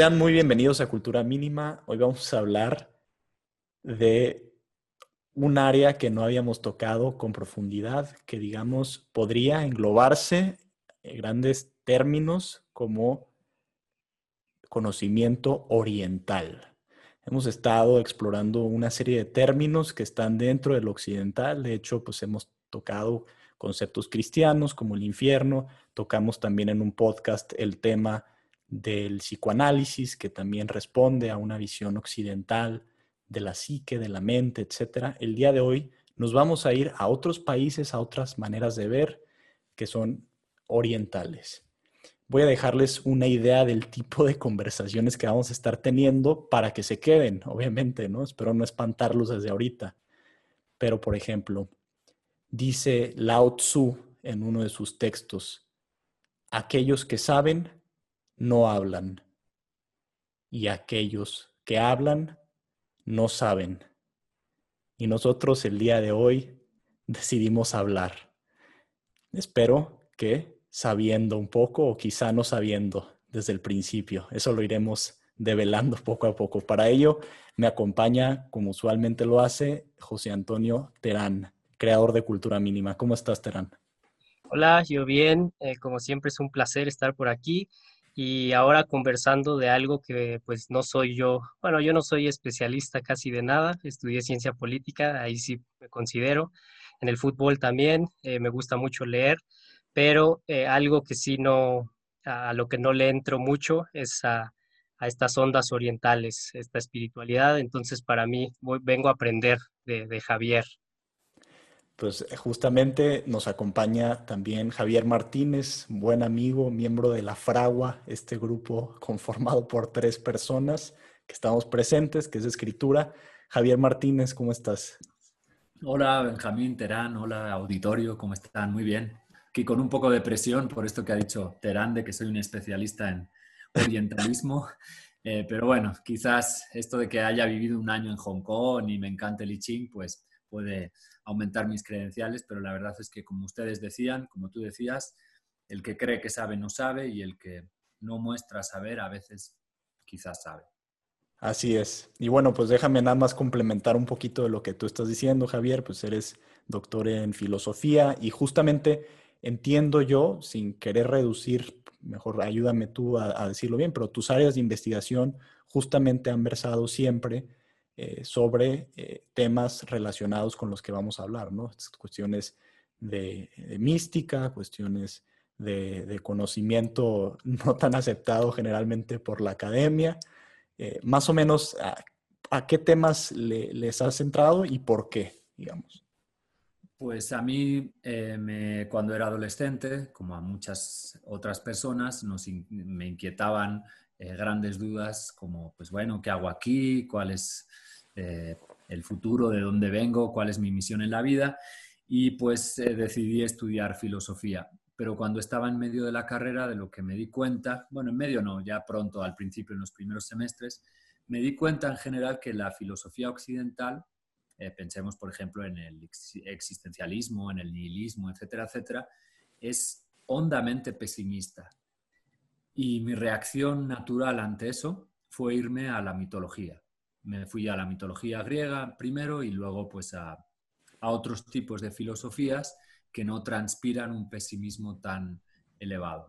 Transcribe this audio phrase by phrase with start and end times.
[0.00, 1.82] Sean muy bienvenidos a Cultura Mínima.
[1.84, 2.90] Hoy vamos a hablar
[3.82, 4.50] de
[5.34, 10.56] un área que no habíamos tocado con profundidad, que digamos podría englobarse
[11.02, 13.28] en grandes términos como
[14.70, 16.74] conocimiento oriental.
[17.26, 21.62] Hemos estado explorando una serie de términos que están dentro del occidental.
[21.62, 23.26] De hecho, pues hemos tocado
[23.58, 25.66] conceptos cristianos como el infierno.
[25.92, 28.24] Tocamos también en un podcast el tema
[28.70, 32.84] del psicoanálisis, que también responde a una visión occidental
[33.28, 35.16] de la psique, de la mente, etc.
[35.20, 38.88] El día de hoy nos vamos a ir a otros países, a otras maneras de
[38.88, 39.24] ver
[39.74, 40.28] que son
[40.66, 41.64] orientales.
[42.28, 46.72] Voy a dejarles una idea del tipo de conversaciones que vamos a estar teniendo para
[46.72, 48.22] que se queden, obviamente, ¿no?
[48.22, 49.96] Espero no espantarlos desde ahorita.
[50.78, 51.68] Pero, por ejemplo,
[52.48, 55.66] dice Lao Tzu en uno de sus textos,
[56.50, 57.79] aquellos que saben
[58.40, 59.20] no hablan
[60.50, 62.38] y aquellos que hablan
[63.04, 63.84] no saben.
[64.96, 66.58] Y nosotros el día de hoy
[67.06, 68.32] decidimos hablar.
[69.32, 74.26] Espero que sabiendo un poco o quizá no sabiendo desde el principio.
[74.30, 76.60] Eso lo iremos develando poco a poco.
[76.60, 77.20] Para ello
[77.56, 82.96] me acompaña, como usualmente lo hace, José Antonio Terán, creador de Cultura Mínima.
[82.96, 83.70] ¿Cómo estás, Terán?
[84.50, 85.52] Hola, yo bien.
[85.60, 87.68] Eh, como siempre es un placer estar por aquí
[88.14, 93.00] y ahora conversando de algo que pues no soy yo, bueno, yo no soy especialista
[93.00, 96.52] casi de nada, estudié ciencia política, ahí sí me considero,
[97.00, 99.38] en el fútbol también, eh, me gusta mucho leer,
[99.92, 101.92] pero eh, algo que sí no,
[102.24, 104.52] a lo que no le entro mucho es a,
[105.00, 110.66] estas ondas orientales, esta espiritualidad, entonces para mí vengo a aprender de, de Javier
[112.00, 118.38] pues eh, justamente nos acompaña también Javier Martínez, buen amigo, miembro de la Fragua, este
[118.38, 120.96] grupo conformado por tres personas
[121.26, 123.12] que estamos presentes, que es escritura.
[123.50, 124.98] Javier Martínez, ¿cómo estás?
[125.84, 128.72] Hola, Benjamín Terán, hola, auditorio, ¿cómo están?
[128.72, 129.12] Muy bien.
[129.50, 132.28] Aquí con un poco de presión por esto que ha dicho Terán, de que soy
[132.28, 133.30] un especialista en
[133.74, 134.66] orientalismo.
[135.22, 138.98] Eh, pero bueno, quizás esto de que haya vivido un año en Hong Kong y
[138.98, 140.92] me encante el I Ching, pues puede
[141.30, 145.14] aumentar mis credenciales, pero la verdad es que como ustedes decían, como tú decías,
[145.68, 147.68] el que cree que sabe no sabe y el que
[148.00, 149.56] no muestra saber a veces
[150.04, 150.64] quizás sabe.
[151.38, 152.10] Así es.
[152.18, 155.46] Y bueno, pues déjame nada más complementar un poquito de lo que tú estás diciendo,
[155.46, 159.06] Javier, pues eres doctor en filosofía y justamente
[159.40, 164.54] entiendo yo, sin querer reducir, mejor ayúdame tú a, a decirlo bien, pero tus áreas
[164.54, 165.38] de investigación
[165.68, 167.46] justamente han versado siempre
[168.02, 171.70] eh, sobre eh, temas relacionados con los que vamos a hablar, ¿no?
[171.98, 172.56] Cuestiones
[172.98, 175.22] de, mística, cuestiones
[175.58, 180.18] de, conocimiento no tan aceptado generalmente por la academia.
[180.78, 181.76] Eh, más o menos,
[182.50, 186.02] ¿a, qué temas les has centrado y por qué, digamos?
[186.96, 187.92] Pues a mí,
[188.88, 192.24] cuando era adolescente, como a muchas otras personas,
[192.70, 193.84] me inquietaban
[194.18, 197.06] grandes dudas como, pues bueno, ¿qué hago aquí?
[197.06, 197.66] ¿Cuál es
[198.20, 198.58] eh,
[198.88, 201.58] el futuro, de dónde vengo, cuál es mi misión en la vida.
[202.08, 204.68] Y pues eh, decidí estudiar filosofía.
[204.96, 208.10] Pero cuando estaba en medio de la carrera, de lo que me di cuenta, bueno,
[208.10, 210.82] en medio no, ya pronto, al principio, en los primeros semestres,
[211.28, 214.04] me di cuenta en general que la filosofía occidental,
[214.58, 216.10] eh, pensemos por ejemplo en el
[216.44, 219.08] existencialismo, en el nihilismo, etcétera, etcétera,
[219.58, 221.70] es hondamente pesimista.
[222.74, 226.82] Y mi reacción natural ante eso fue irme a la mitología
[227.24, 230.38] me fui a la mitología griega primero y luego pues a,
[231.02, 232.76] otros tipos de filosofías
[233.10, 235.40] que no transpiran un pesimismo tan
[235.78, 236.28] elevado.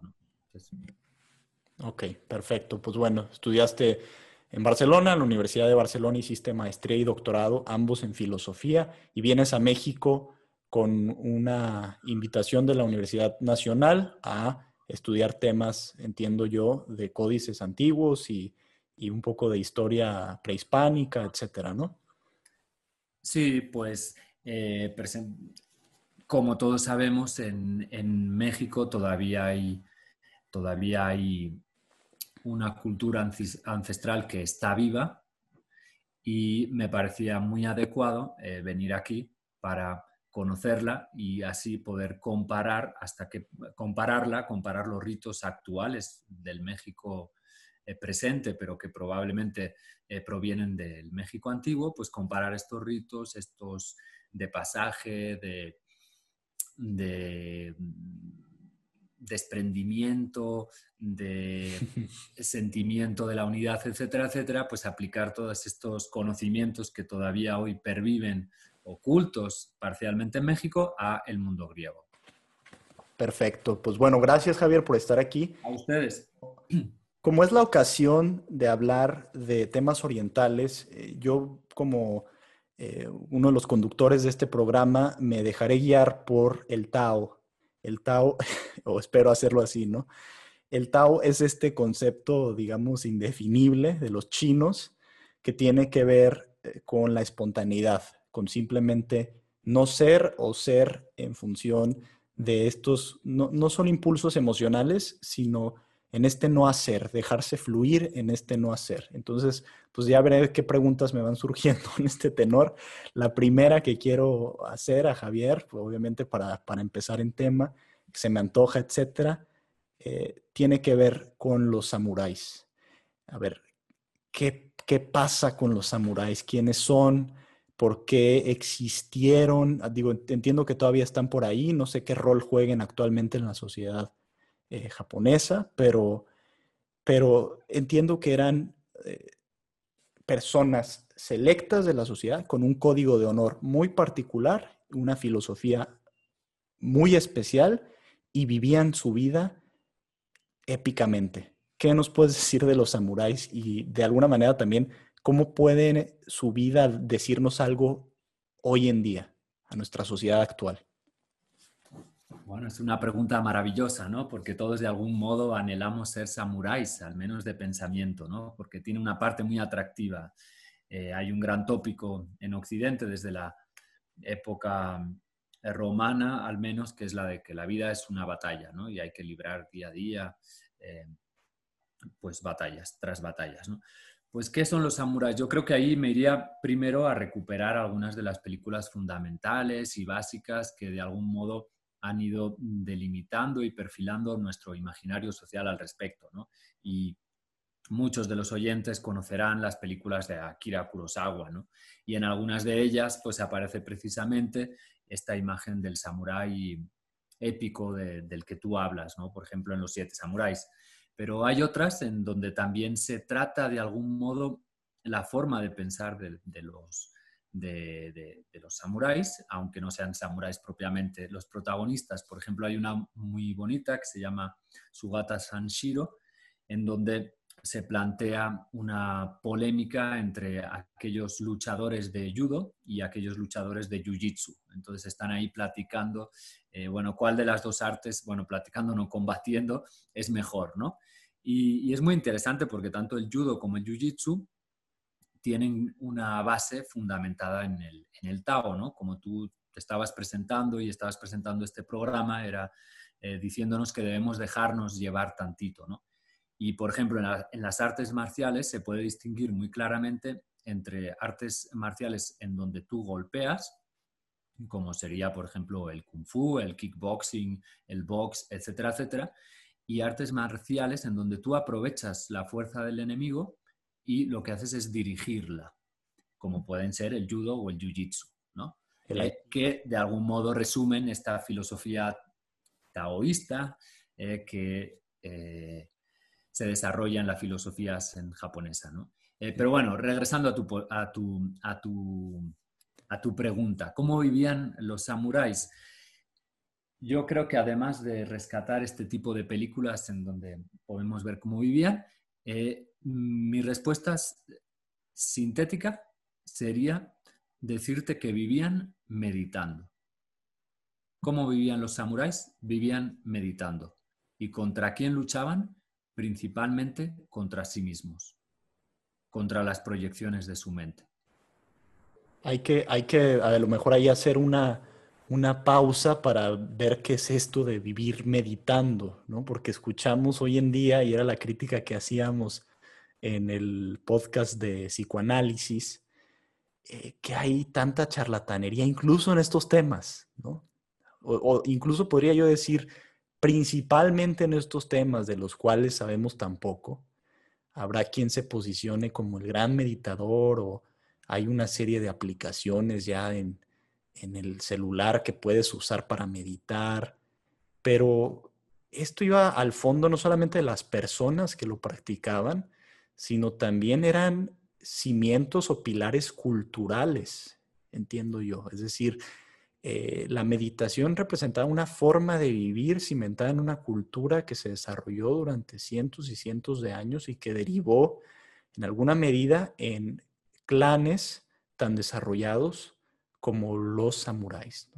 [1.80, 2.82] Ok, perfecto.
[2.82, 4.00] Pues bueno, estudiaste
[4.50, 9.20] en Barcelona, en la Universidad de Barcelona hiciste maestría y doctorado, ambos en filosofía, y
[9.20, 10.36] vienes a México
[10.70, 18.30] con una invitación de la Universidad Nacional a estudiar temas, entiendo yo, de códices antiguos
[18.30, 18.56] y,
[18.98, 22.00] un poco de historia prehispánica, etcétera, ¿no?
[23.22, 24.96] Sí, pues eh,
[26.28, 29.84] como todos sabemos, en, México todavía hay,
[30.50, 31.60] todavía hay
[32.44, 33.30] una cultura
[33.66, 35.24] ancestral que está viva
[36.24, 43.28] y me parecía muy adecuado eh, venir aquí para conocerla y así poder comparar hasta
[43.28, 47.34] que compararla, comparar los ritos actuales del México
[48.00, 49.76] presente, pero que probablemente
[50.08, 53.96] eh, provienen del México antiguo, pues comparar estos ritos, estos
[54.32, 55.80] de pasaje, de,
[56.78, 57.76] de
[59.18, 61.72] desprendimiento, de
[62.38, 68.52] sentimiento de la unidad, etcétera, etcétera, pues aplicar todos estos conocimientos que todavía hoy perviven
[68.84, 72.06] ocultos parcialmente en México a el mundo griego.
[73.16, 73.82] Perfecto.
[73.82, 75.56] Pues bueno, gracias Javier por estar aquí.
[75.64, 76.32] A ustedes.
[77.22, 82.26] Como es la ocasión de hablar de temas orientales, eh, yo como
[82.80, 87.40] eh, uno de los conductores de este programa me dejaré guiar por el Tao,
[87.84, 88.38] el Tao,
[88.86, 90.08] o espero hacerlo así, ¿no?
[90.72, 94.96] El Tao es este concepto, digamos, indefinible de los chinos
[95.44, 98.02] que tiene que ver eh, con la espontaneidad,
[98.32, 102.02] con simplemente no ser o ser en función
[102.36, 105.76] de estos, no, no son impulsos emocionales, sino
[106.12, 109.10] en este no hacer, dejarse fluir en este no hacer.
[109.14, 112.76] Entonces, pues ya veré qué preguntas me van surgiendo en este tenor.
[113.14, 117.74] La primera que quiero hacer a Javier, pues, obviamente para, empezar en tema,
[118.14, 119.48] se me antoja, etcétera,
[120.00, 122.68] eh, tiene que ver con los samuráis.
[123.28, 123.62] A ver,
[124.32, 126.44] ¿qué, ¿qué pasa con los samuráis?
[126.44, 127.34] ¿Quiénes son?
[127.78, 129.82] ¿Por qué existieron?
[129.94, 133.54] Digo, entiendo que todavía están por ahí, no sé qué rol jueguen actualmente en la
[133.54, 134.12] sociedad
[134.72, 136.26] eh, japonesa, pero,
[137.04, 138.74] pero entiendo que eran
[139.04, 139.32] eh,
[140.26, 145.90] personas selectas de la sociedad con un código de honor muy particular, una filosofía
[146.80, 147.86] muy especial
[148.32, 149.62] y vivían su vida
[150.68, 151.54] épicamente.
[151.78, 156.54] ¿Qué nos puedes decir de los samuráis y de alguna manera también cómo pueden su
[156.54, 158.10] vida decirnos algo
[158.64, 159.36] hoy en día
[159.66, 160.80] a nuestra sociedad actual?
[162.52, 164.28] Bueno, es una pregunta maravillosa, ¿no?
[164.28, 168.56] Porque todos de algún modo anhelamos ser samuráis, al menos de pensamiento, ¿no?
[168.58, 170.34] Porque tiene una parte muy atractiva.
[170.90, 173.56] Eh, hay un gran tópico en Occidente desde la
[174.22, 175.02] época
[175.64, 178.90] eh, romana, al menos, que es la de que la vida es una batalla, ¿no?
[178.90, 180.36] Y hay que librar día a día,
[180.78, 181.08] eh,
[182.20, 183.80] pues batallas tras batallas, ¿no?
[184.30, 185.38] Pues, ¿qué son los samuráis?
[185.38, 190.04] Yo creo que ahí me iría primero a recuperar algunas de las películas fundamentales y
[190.04, 191.70] básicas que de algún modo
[192.02, 196.30] han ido delimitando y perfilando nuestro imaginario social al respecto.
[196.34, 196.50] ¿no?
[196.84, 197.16] Y
[197.90, 201.70] muchos de los oyentes conocerán las películas de Akira Kurosawa, ¿no?
[202.06, 204.78] y en algunas de ellas pues aparece precisamente
[205.08, 206.80] esta imagen del samurái
[207.40, 209.32] épico del que tú hablas, ¿no?
[209.32, 210.68] por ejemplo en Los Siete Samuráis.
[211.16, 214.64] Pero hay otras en donde también se trata de algún modo
[215.04, 217.12] la forma de pensar de los
[217.52, 222.24] de, los samuráis, aunque no sean samuráis propiamente los protagonistas.
[222.24, 224.56] Por ejemplo, hay una muy bonita que se llama
[224.92, 226.18] Sugata Sanshiro,
[226.68, 234.02] en donde se plantea una polémica entre aquellos luchadores de judo y aquellos luchadores de
[234.02, 234.58] jiu-jitsu.
[234.74, 236.32] Entonces están ahí platicando,
[236.72, 240.98] eh, bueno, cuál de las dos artes, bueno, platicando, no combatiendo, es mejor, ¿no?
[241.44, 244.48] Y, y es muy interesante porque tanto el judo como el jiu-jitsu
[245.42, 248.94] tienen una base fundamentada en el, en Tao, ¿no?
[248.94, 252.72] Como tú te estabas presentando y estabas presentando este programa, era
[253.20, 256.04] eh, diciéndonos que debemos dejarnos llevar tantito, ¿no?
[256.58, 262.38] Y, por ejemplo, en, las artes marciales se puede distinguir muy claramente entre artes marciales
[262.40, 263.76] en donde tú golpeas,
[264.68, 269.34] como sería, por ejemplo, el kung fu, el kickboxing, el box, etcétera, etcétera,
[269.88, 273.58] y artes marciales en donde tú aprovechas la fuerza del enemigo
[274.12, 275.74] y lo que haces es dirigirla,
[276.38, 278.26] como pueden ser el judo o el jiu-jitsu,
[278.56, 278.78] ¿no?
[279.08, 282.18] Eh, que de algún modo resumen esta filosofía
[282.92, 283.78] taoísta
[284.18, 285.90] eh, que eh,
[286.52, 289.12] se desarrolla en las filosofías en japonesa, ¿no?
[289.58, 292.54] pero bueno, regresando a tu, a, tu, a, tu,
[293.10, 295.72] a tu pregunta, ¿cómo vivían los samuráis?
[297.00, 301.58] Yo creo que además de rescatar este tipo de películas en donde podemos ver cómo
[301.58, 302.06] vivían.
[302.46, 304.16] Eh, mi respuesta
[305.14, 306.04] sintética
[306.46, 307.14] sería
[307.60, 309.90] decirte que vivían meditando.
[311.20, 312.52] ¿Cómo vivían los samuráis?
[312.62, 313.98] Vivían meditando.
[314.38, 315.76] ¿Y contra quién luchaban?
[316.16, 318.36] Principalmente contra sí mismos,
[319.30, 321.08] contra las proyecciones de su mente.
[322.44, 324.82] Hay que, hay que a lo mejor ahí hacer una,
[325.30, 329.46] una pausa para ver qué es esto de vivir meditando, ¿no?
[329.46, 332.66] Porque escuchamos hoy en día, y era la crítica que hacíamos
[333.22, 336.04] en el podcast de psicoanálisis,
[336.90, 340.68] eh, que hay tanta charlatanería incluso en estos temas, ¿no?
[341.22, 342.88] o, incluso podría yo decir,
[343.40, 347.04] principalmente en estos temas de los cuales sabemos tan poco,
[347.74, 350.84] habrá quien se posicione como el gran meditador o
[351.28, 353.60] hay una serie de aplicaciones ya en,
[354.16, 357.18] en el celular que puedes usar para meditar,
[357.82, 358.52] pero
[358.92, 362.71] esto iba al fondo no solamente de las personas que lo practicaban,
[363.22, 367.60] sino también eran cimientos o pilares culturales,
[367.92, 368.66] entiendo yo.
[368.72, 369.20] Es decir,
[369.84, 375.30] eh, la meditación representaba una forma de vivir cimentada en una cultura que se desarrolló
[375.30, 378.22] durante cientos y cientos de años y que derivó
[378.76, 380.24] en alguna medida en
[380.66, 381.46] clanes
[381.78, 382.98] tan desarrollados
[383.40, 384.90] como los samuráis.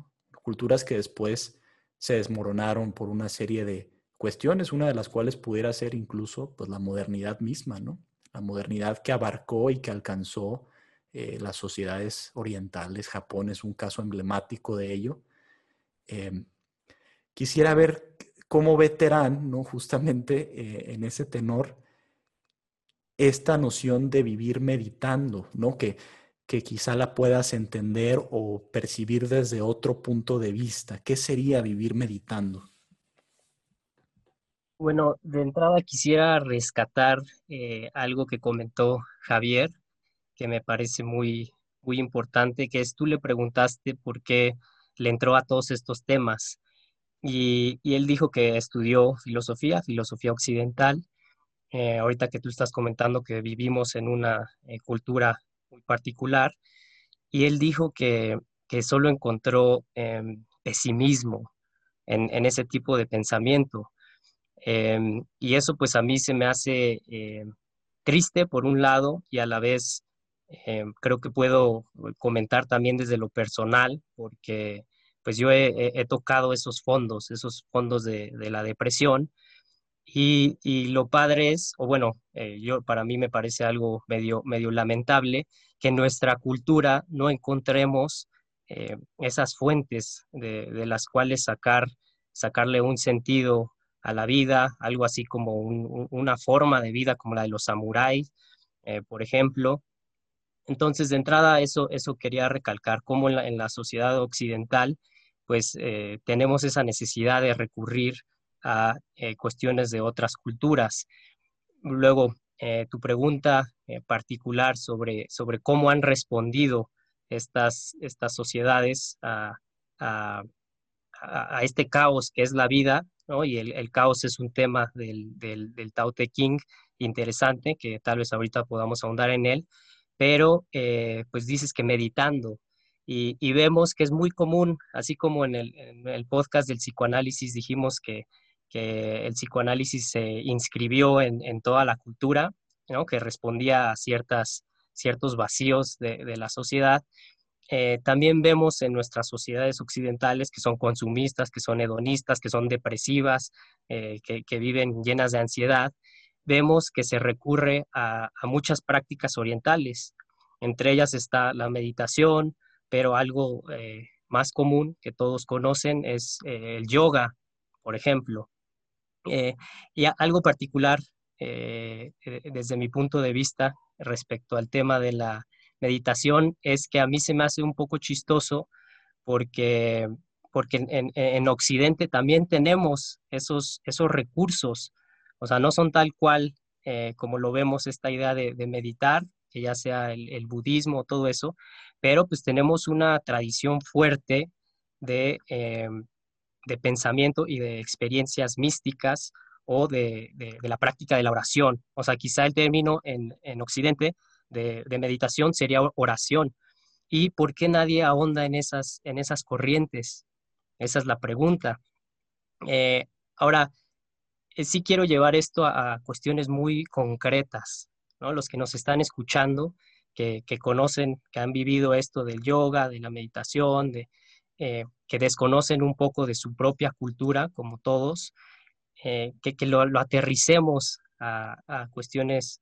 [0.43, 1.59] Culturas que después
[1.97, 6.69] se desmoronaron por una serie de cuestiones, una de las cuales pudiera ser incluso pues,
[6.69, 7.99] la modernidad misma, ¿no?
[8.33, 10.67] La modernidad que abarcó y que alcanzó
[11.13, 13.07] eh, las sociedades orientales.
[13.07, 15.21] Japón es un caso emblemático de ello.
[16.07, 16.45] Em,
[17.35, 19.63] quisiera ver cómo ve Terán, ¿no?
[19.63, 21.77] justamente eh, en ese tenor,
[23.17, 25.77] esta noción de vivir meditando, ¿no?
[25.77, 25.97] que,
[26.47, 30.99] que quizá la puedas entender o percibir desde otro punto de vista.
[30.99, 32.72] ¿Qué sería vivir meditando?
[34.77, 39.71] Bueno, de entrada quisiera rescatar eh, algo que comentó Javier
[40.35, 41.51] que me parece muy,
[41.81, 44.53] muy importante, que es tú le preguntaste por qué
[44.97, 46.59] le entró a todos estos temas.
[47.21, 51.05] Y, él dijo que estudió filosofía, filosofía occidental.
[51.71, 55.39] Eh, ahorita que tú estás comentando que vivimos en una eh, cultura
[55.71, 56.53] muy particular,
[57.31, 58.37] y él dijo que,
[58.67, 61.51] que solo encontró em, pesimismo
[62.05, 63.91] en, en, ese tipo de pensamiento.
[64.65, 67.45] Em, y eso pues a mí se me hace eh,
[68.03, 70.03] triste por un lado y a la vez
[70.49, 71.85] eh, creo que puedo
[72.17, 74.85] comentar también desde lo personal, porque
[75.23, 79.31] pues yo he, tocado esos fondos, esos fondos de, la depresión,
[80.05, 84.69] y, lo padre es, o bueno, eh, yo para mí me parece algo medio, medio
[84.69, 85.47] lamentable
[85.79, 88.27] que en nuestra cultura no encontremos
[88.67, 91.87] eh, esas fuentes de, las cuales sacar,
[92.31, 93.72] sacarle un sentido
[94.03, 98.31] a la vida, algo así como una forma de vida como la de los samuráis,
[99.07, 99.81] por ejemplo,
[100.65, 104.97] entonces, de entrada, eso, eso quería recalcar, cómo en la, sociedad occidental,
[105.45, 108.15] pues eh, tenemos esa necesidad de recurrir
[108.63, 111.05] a eh, cuestiones de otras culturas.
[111.81, 113.65] Luego, eh, tu pregunta
[114.07, 116.89] particular sobre, sobre cómo han respondido
[117.29, 119.55] estas, estas sociedades a,
[121.61, 123.43] este caos que es la vida, ¿no?
[123.43, 126.59] y el, caos es un tema del, del, Tao Te Ching
[126.97, 129.67] interesante, que tal vez ahorita podamos ahondar en él,
[130.17, 132.59] pero eh, pues dices que meditando.
[133.05, 138.23] Y, vemos que es muy común, así como en el, podcast del psicoanálisis dijimos que,
[138.71, 142.51] el psicoanálisis se inscribió en, toda la cultura,
[143.07, 144.63] que respondía a ciertas,
[144.93, 147.03] ciertos vacíos de, la sociedad.
[147.69, 152.67] Eh, también vemos en nuestras sociedades occidentales que son consumistas, que son hedonistas, que son
[152.67, 153.51] depresivas,
[153.89, 155.91] eh, que, viven llenas de ansiedad,
[156.45, 160.13] vemos que se recurre a, muchas prácticas orientales.
[160.59, 162.55] Entre ellas está la meditación,
[162.89, 167.33] pero algo eh, más común que todos conocen es el yoga,
[167.81, 168.49] por ejemplo.
[169.25, 170.99] Y algo particular
[171.39, 175.45] desde mi punto de vista respecto al tema de la
[175.83, 178.67] meditación es que a mí se me hace un poco chistoso
[179.23, 180.07] porque,
[180.51, 184.93] porque en, Occidente también tenemos esos, esos recursos
[185.43, 186.53] o sea, no son tal cual
[186.85, 191.57] eh, como lo vemos esta idea de, meditar, que ya sea el, budismo, todo eso,
[191.99, 194.49] pero pues tenemos una tradición fuerte
[195.01, 195.89] de, eh,
[196.65, 199.33] de pensamiento y de experiencias místicas
[199.65, 201.83] o de, la práctica de la oración.
[201.93, 204.15] O sea, quizá el término en, Occidente
[204.53, 206.55] de, meditación sería oración.
[207.09, 210.25] ¿Y por qué nadie ahonda en esas, en esas corrientes?
[210.79, 211.79] Esa es la pregunta.
[212.67, 213.05] Eh,
[213.35, 213.71] ahora,
[214.55, 218.33] eh, sí quiero llevar esto a, cuestiones muy concretas, ¿no?
[218.33, 219.75] Los que nos están escuchando,
[220.13, 223.91] que, conocen, que han vivido esto del yoga, de la meditación,
[224.59, 228.33] eh, que desconocen un poco de su propia cultura, como todos,
[228.95, 229.33] que,
[229.65, 232.61] lo, aterricemos a, cuestiones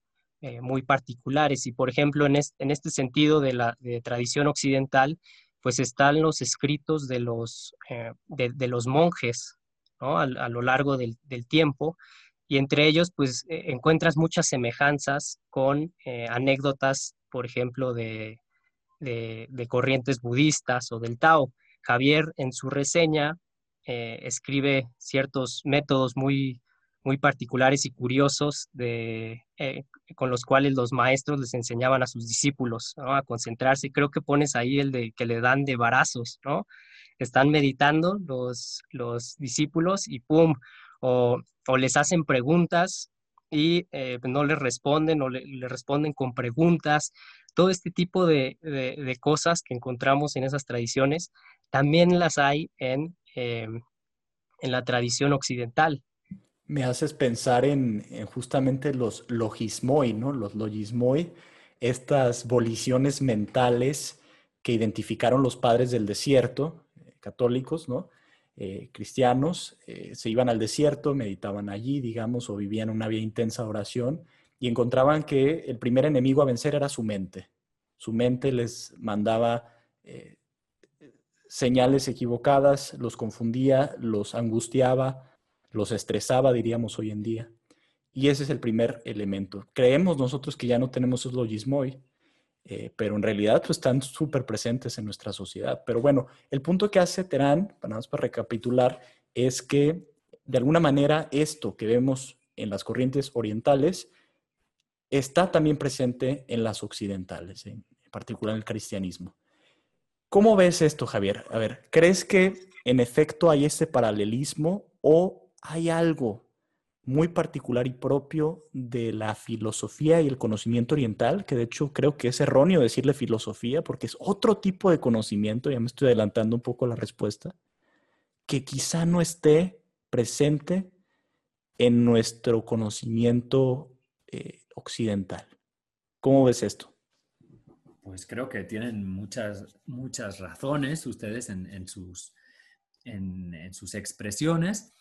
[0.61, 1.67] muy particulares.
[1.67, 5.19] Y, por ejemplo, en, este sentido de la de tradición occidental,
[5.61, 7.75] pues están los escritos de los,
[8.27, 9.59] de, los monjes
[10.01, 11.17] a, lo largo del,
[11.47, 11.97] tiempo.
[12.47, 18.37] Y entre ellos, pues e, encuentras muchas semejanzas con eh, anécdotas, por ejemplo, de,
[19.69, 21.53] corrientes budistas o del Tao.
[21.81, 23.37] Javier en su reseña
[23.87, 26.61] eh, escribe ciertos métodos muy,
[27.03, 29.83] muy particulares y curiosos de, eh,
[30.15, 33.91] con los cuales los maestros les enseñaban a sus discípulos a concentrarse.
[33.91, 36.67] Creo que pones ahí el de que le dan de varazos, ¿no?
[37.23, 40.55] están meditando los, los discípulos y ¡pum!
[41.01, 41.39] O,
[41.77, 43.09] les hacen preguntas
[43.49, 47.11] y eh, no les responden o le, responden con preguntas.
[47.53, 48.57] Todo este tipo de,
[49.19, 51.31] cosas que encontramos en esas tradiciones
[51.69, 53.67] también las hay en, eh,
[54.61, 56.03] en la tradición occidental.
[56.71, 60.31] Me haces pensar en, justamente los logismoi, ¿no?
[60.31, 61.33] Los logismoi,
[61.81, 64.21] estas voliciones mentales
[64.61, 66.85] que identificaron los padres del desierto,
[67.19, 68.09] católicos, ¿no?
[68.55, 74.23] Eh, cristianos, eh, se iban al desierto, meditaban allí, digamos, o vivían una intensa oración
[74.57, 77.49] y encontraban que el primer enemigo a vencer era su mente.
[77.97, 79.73] Su mente les mandaba
[80.03, 80.37] eh,
[81.49, 85.30] señales equivocadas, los confundía, los angustiaba,
[85.71, 87.51] los estresaba, diríamos hoy en día.
[88.13, 89.67] Y ese es el primer elemento.
[89.73, 92.01] Creemos nosotros que ya no tenemos esos logismoi,
[92.65, 95.83] eh, pero en realidad pues, están súper presentes en nuestra sociedad.
[95.85, 98.99] Pero bueno, el punto que hace Terán, para recapitular,
[99.33, 100.07] es que
[100.45, 104.09] de alguna manera esto que vemos en las corrientes orientales
[105.09, 109.35] está también presente en las occidentales, en particular en el cristianismo.
[110.29, 111.45] ¿Cómo ves esto, Javier?
[111.49, 112.53] A ver, ¿crees que
[112.85, 116.51] en efecto hay ese paralelismo o hay algo
[117.03, 122.15] muy particular y propio de la filosofía y el conocimiento oriental, que de hecho creo
[122.17, 126.55] que es erróneo decirle filosofía porque es otro tipo de conocimiento, ya me estoy adelantando
[126.55, 127.55] un poco la respuesta,
[128.45, 130.91] que quizá no esté presente
[131.77, 133.91] en nuestro conocimiento
[134.27, 135.45] eh, occidental.
[136.19, 136.93] ¿Cómo ves esto?
[138.03, 142.33] Pues creo que tienen muchas, muchas razones ustedes en, sus,
[143.05, 144.93] en sus expresiones,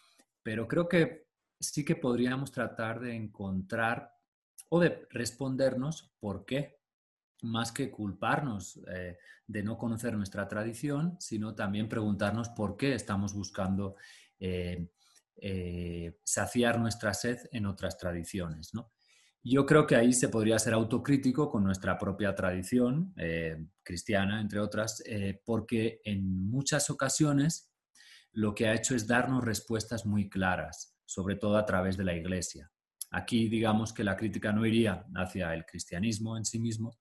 [0.42, 1.26] pero creo que
[1.58, 4.12] sí que podríamos tratar de encontrar
[4.68, 6.80] o de respondernos por qué,
[7.42, 13.34] más que culparnos eh, de no conocer nuestra tradición, sino también preguntarnos por qué estamos
[13.34, 13.96] buscando
[14.38, 14.88] eh,
[15.36, 18.72] eh, saciar nuestra sed en otras tradiciones.
[19.42, 23.14] Yo creo que ahí se podría ser autocrítico con nuestra propia tradición
[23.82, 25.02] cristiana, entre otras,
[25.46, 27.69] porque en muchas ocasiones
[28.32, 32.14] lo que ha hecho es darnos respuestas muy claras sobre todo a través de la
[32.14, 32.70] Iglesia.
[33.10, 36.96] Aquí digamos que la crítica no iría hacia el cristianismo en sí mismo,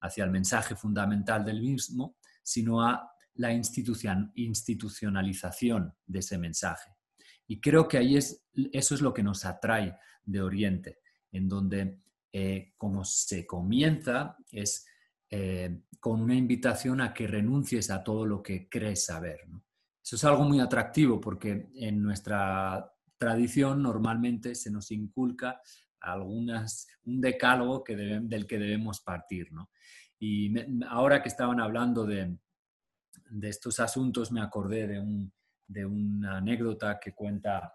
[0.00, 6.96] hacia el mensaje fundamental del mismo, sino a la institucionalización de ese mensaje.
[7.46, 12.00] Y creo que ahí es, eso es lo que nos atrae de Oriente, en donde
[12.32, 14.86] eh, como se comienza es
[15.28, 19.40] eh, con una invitación a que renuncies a todo lo que crees saber.
[20.02, 25.60] Eso es algo muy atractivo porque en nuestra tradición normalmente se nos inculca
[26.00, 29.52] algunas, un decálogo que del que debemos partir.
[29.52, 29.70] ¿no?
[30.18, 30.52] Y
[30.88, 32.38] ahora que estaban hablando de,
[33.30, 35.32] de, estos asuntos, me acordé de, un,
[35.66, 37.74] de una anécdota que cuenta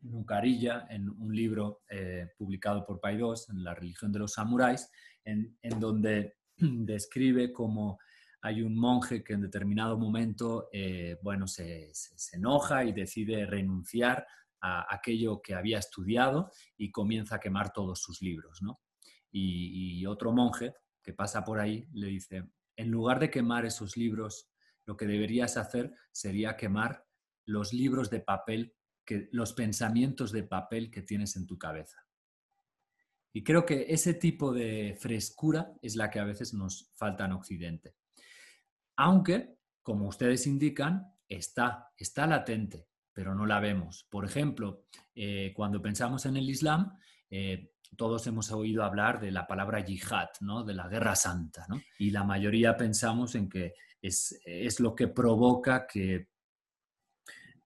[0.00, 4.90] Nucarilla en un libro eh, publicado por Paidós, en La religión de los samuráis,
[5.24, 8.00] en, en donde describe cómo
[8.42, 11.92] hay un monje que en determinado momento, eh, bueno, se,
[12.32, 14.26] enoja y decide renunciar
[14.60, 18.60] a aquello que había estudiado y comienza a quemar todos sus libros,
[19.30, 24.50] Y, otro monje que pasa por ahí le dice, en lugar de quemar esos libros,
[24.86, 27.06] lo que deberías hacer sería quemar
[27.46, 28.74] los libros de papel,
[29.04, 32.04] que, los pensamientos de papel que tienes en tu cabeza.
[33.32, 37.32] Y creo que ese tipo de frescura es la que a veces nos falta en
[37.32, 37.94] Occidente.
[39.02, 44.06] Aunque, como ustedes indican, está, está latente, pero no la vemos.
[44.08, 46.96] Por ejemplo, eh, cuando pensamos en el Islam,
[47.28, 50.62] eh, todos hemos oído hablar de la palabra yihad, ¿no?
[50.62, 51.82] de la guerra santa, ¿no?
[51.98, 56.28] y la mayoría pensamos en que es, es lo que provoca que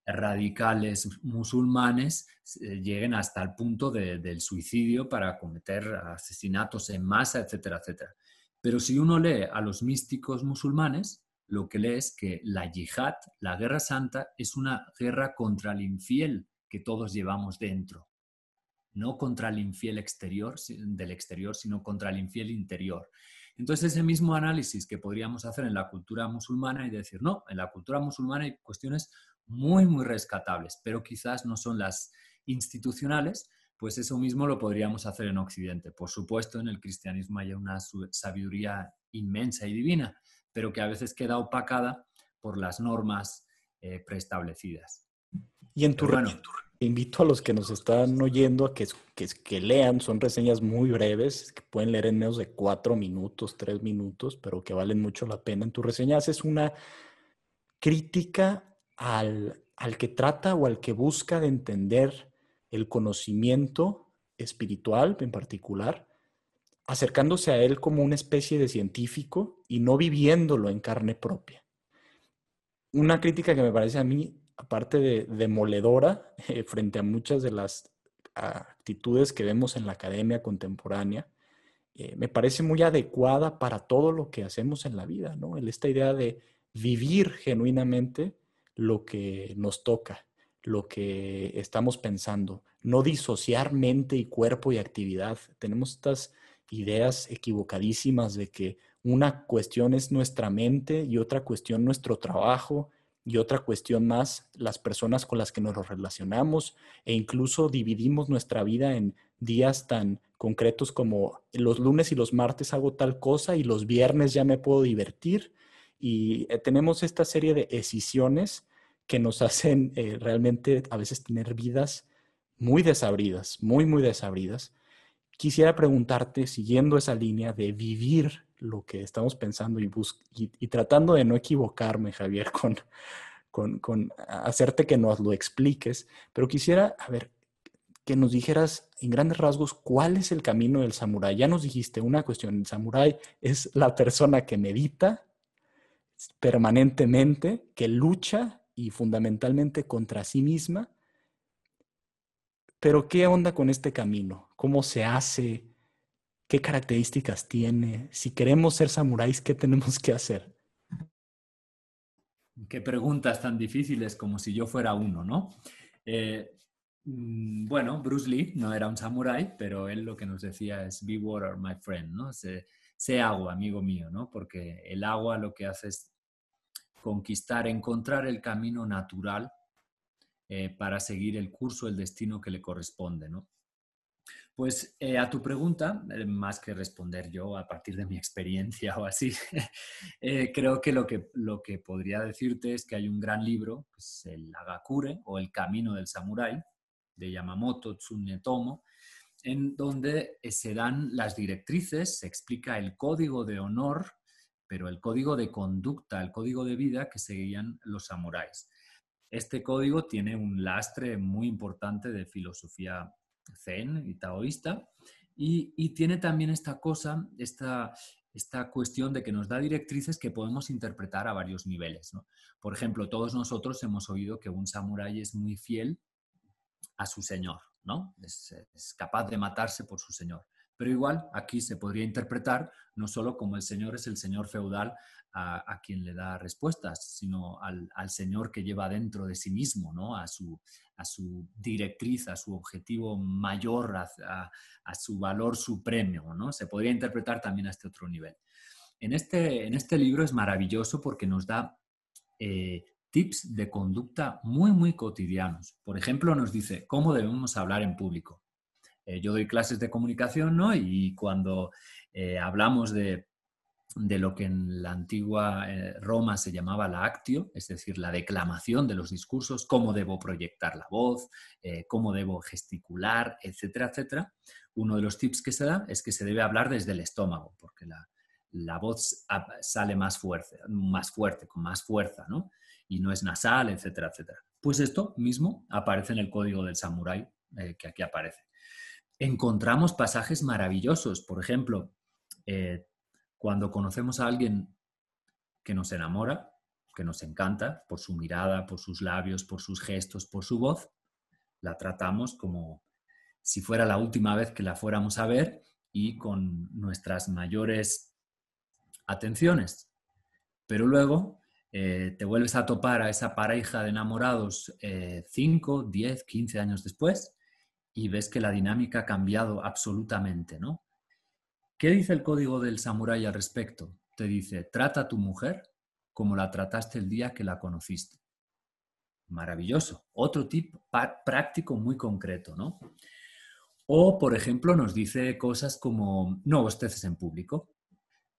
[0.07, 2.29] radicales musulmanes
[2.63, 8.17] eh, lleguen hasta el punto del suicidio para cometer asesinatos en masa, etcétera, etcétera.
[8.59, 13.15] Pero si uno lee a los místicos musulmanes, lo que lee es que la yihad,
[13.41, 18.09] la guerra santa, es una guerra contra el infiel que todos llevamos dentro.
[18.95, 23.09] No contra el infiel exterior, del exterior, sino contra el infiel interior.
[23.57, 27.59] Entonces, ese mismo análisis que podríamos hacer en la cultura musulmana y decir, no, en
[27.59, 29.11] la cultura musulmana hay cuestiones
[29.47, 32.13] muy, muy rescatables, pero quizás no son las
[32.47, 35.91] institucionales, pues eso mismo lo podríamos hacer en Occidente.
[35.93, 37.79] Por supuesto, en el cristianismo hay una
[38.11, 40.17] sabiduría inmensa y divina,
[40.57, 42.07] pero que a veces queda opacada
[42.41, 43.47] por las normas
[43.83, 45.07] eh, preestablecidas.
[45.75, 46.31] Y en tu, bueno,
[46.81, 50.91] invito a los que nos están oyendo a que, que, que, lean, son reseñas muy
[50.91, 55.27] breves, que pueden leer en menos de cuatro minutos, tres minutos, pero que valen mucho
[55.27, 55.67] la pena.
[55.67, 56.73] En tu reseña haces una
[57.79, 62.33] crítica al, al que trata o al que busca de entender
[62.71, 66.09] el conocimiento espiritual en particular,
[66.87, 71.65] acercándose a él como una especie de científico y no viviéndolo en carne propia.
[72.93, 77.51] Una crítica que me parece a mí, aparte de demoledora, eh, frente a muchas de
[77.51, 77.93] las
[78.35, 81.29] actitudes que vemos en la academia contemporánea,
[81.95, 85.57] eh, me parece muy adecuada para todo lo que hacemos en la vida, ¿no?
[85.57, 86.41] Esta idea de
[86.75, 88.37] vivir genuinamente
[88.75, 90.27] lo que nos toca,
[90.63, 95.39] lo que estamos pensando, no disociar mente y cuerpo y actividad.
[95.59, 96.35] Tenemos estas
[96.71, 102.91] ideas equivocadísimas de que una cuestión es nuestra mente y otra cuestión nuestro trabajo
[103.25, 108.63] y otra cuestión más las personas con las que nos relacionamos e incluso dividimos nuestra
[108.63, 113.65] vida en días tan concretos como los lunes y los martes hago tal cosa y
[113.65, 115.53] los viernes ya me puedo divertir
[115.99, 118.67] y eh, tenemos esta serie de decisiones
[119.07, 122.07] que nos hacen eh, realmente a veces tener vidas
[122.59, 124.73] muy desabridas, muy, muy desabridas.
[125.37, 129.91] Quisiera preguntarte, siguiendo esa línea de vivir lo que estamos pensando y,
[130.59, 132.77] y, tratando de no equivocarme, Javier, con,
[133.51, 137.31] con, con, hacerte que nos lo expliques, pero quisiera, a ver,
[138.05, 141.37] que nos dijeras en grandes rasgos cuál es el camino del samurái.
[141.37, 145.25] Ya nos dijiste una cuestión, el samurái es la persona que medita
[146.41, 150.89] permanentemente, que lucha y fundamentalmente contra sí misma.
[152.81, 154.51] Pero ¿qué onda con este camino?
[154.57, 155.65] ¿Cómo se hace?
[156.47, 158.09] ¿Qué características tiene?
[158.13, 160.55] Si queremos ser samuráis, ¿qué tenemos que hacer?
[162.69, 165.51] Qué preguntas tan difíciles como si yo fuera uno, ¿no?
[166.05, 166.57] Eh,
[167.05, 171.05] mm, bueno, Bruce Lee no era un samurái, pero él lo que nos decía es
[171.05, 172.33] be water, my friend, ¿no?
[172.33, 174.31] sé agua, amigo mío, ¿no?
[174.31, 176.13] Porque el agua lo que hace es
[177.03, 179.51] conquistar, encontrar el camino natural
[180.49, 183.49] eh, para seguir el curso, el destino que le corresponde, ¿no?
[184.55, 188.97] Pues eh, a tu pregunta, eh, más que responder yo a partir de mi experiencia
[188.97, 189.33] o así,
[190.55, 194.33] creo que lo, que lo que podría decirte es que hay un gran libro, que
[194.33, 196.63] el Agakure o El Camino del Samurái,
[197.17, 198.85] de Yamamoto Tsunetomo,
[199.43, 204.07] en donde se dan las directrices, se explica el código de honor
[204.67, 208.69] pero el código de conducta, el código de vida que seguían los samuráis.
[209.31, 213.13] Este código tiene un lastre muy importante de filosofía
[213.55, 214.89] zen y taoísta
[215.35, 217.93] y, tiene también esta cosa, esta,
[218.33, 222.13] esta cuestión de que nos da directrices que podemos interpretar a varios niveles.
[222.61, 226.01] Por ejemplo, todos nosotros hemos oído que un samurái es muy fiel
[226.97, 228.15] a su señor, ¿no?
[228.23, 230.47] es capaz de matarse por su señor.
[230.77, 234.95] Pero igual aquí se podría interpretar no solo como el Señor es el Señor feudal
[235.39, 240.17] a, quien le da respuestas, sino al, Señor que lleva dentro de sí mismo, ¿no?
[240.17, 240.59] a, su,
[240.97, 246.33] a su directriz, a su objetivo mayor, a, su valor supremo.
[246.33, 246.53] ¿no?
[246.53, 248.35] Se podría interpretar también a este otro nivel.
[248.99, 251.79] En este, en este libro es maravilloso porque nos da
[252.39, 255.77] eh, tips de conducta muy, muy cotidianos.
[255.85, 258.43] Por ejemplo, nos dice cómo debemos hablar en público.
[259.07, 260.75] Eh, yo doy clases de comunicación, ¿no?
[260.75, 261.71] Y cuando
[262.13, 263.29] eh, hablamos de,
[263.95, 268.89] lo que en la antigua eh, Roma se llamaba la actio, es decir, la declamación
[268.89, 271.31] de los discursos, cómo debo proyectar la voz,
[271.89, 274.35] cómo debo gesticular, etcétera, etcétera,
[274.75, 277.57] uno de los tips que se da es que se debe hablar desde el estómago,
[277.59, 279.25] porque la, voz
[279.61, 282.51] sale más fuerte, más fuerte, con más fuerza, ¿no?
[282.89, 284.39] Y no es nasal, etcétera, etcétera.
[284.61, 287.27] Pues esto mismo aparece en el código del samurái
[287.79, 288.47] que aquí aparece
[289.19, 291.21] encontramos pasajes maravillosos.
[291.23, 291.93] Por ejemplo,
[292.47, 292.87] eh,
[293.39, 294.75] cuando conocemos a alguien
[295.63, 296.51] que nos enamora,
[296.95, 300.91] que nos encanta por su mirada, por sus labios, por sus gestos, por su voz,
[301.61, 302.83] la tratamos como
[303.43, 308.15] si fuera la última vez que la fuéramos a ver y con nuestras mayores
[309.07, 309.91] atenciones.
[310.67, 311.41] Pero luego
[311.73, 314.75] eh, te vuelves a topar a esa pareja de enamorados
[315.29, 317.37] 5, 10, 15 años después
[317.97, 320.85] y ves que la dinámica ha cambiado absolutamente, ¿no?
[321.79, 323.97] ¿Qué dice el código del samurái al respecto?
[324.15, 325.63] Te dice, trata a tu mujer
[326.13, 328.19] como la trataste el día que la conociste.
[329.29, 330.09] Maravilloso.
[330.13, 330.77] Otro tip
[331.25, 332.79] práctico muy concreto, ¿no?
[333.87, 337.71] O, por ejemplo, nos dice cosas como no bosteces en público.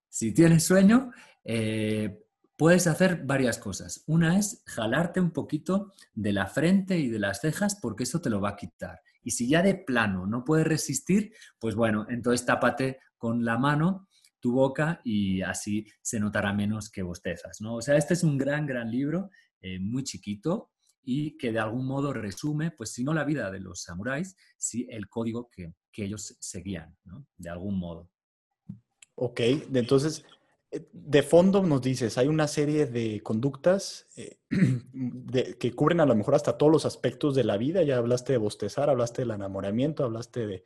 [0.07, 1.11] Si tienes sueño,
[1.43, 4.03] eh, puedes hacer varias cosas.
[4.05, 8.29] Una es jalarte un poquito de la frente y de las cejas porque eso te
[8.29, 9.01] lo va a quitar.
[9.27, 14.07] Y si ya de plano no puedes resistir, pues bueno, entonces tápate con la mano
[14.39, 17.75] tu boca y así se notará menos que bostezas, ¿no?
[17.75, 20.71] O sea, este es un gran, gran libro, eh, muy chiquito
[21.03, 24.87] y que de algún modo resume, pues si no la vida de los samuráis, sí
[24.89, 27.27] el código que, que ellos seguían, ¿no?
[27.35, 28.09] De algún modo.
[29.15, 29.41] Ok,
[29.73, 30.23] entonces
[30.71, 34.39] de fondo nos dices, hay una serie de conductas eh,
[35.59, 37.83] que cubren a lo mejor hasta todos los aspectos de la vida.
[37.83, 40.63] Ya hablaste de bostezar, hablaste del enamoramiento, hablaste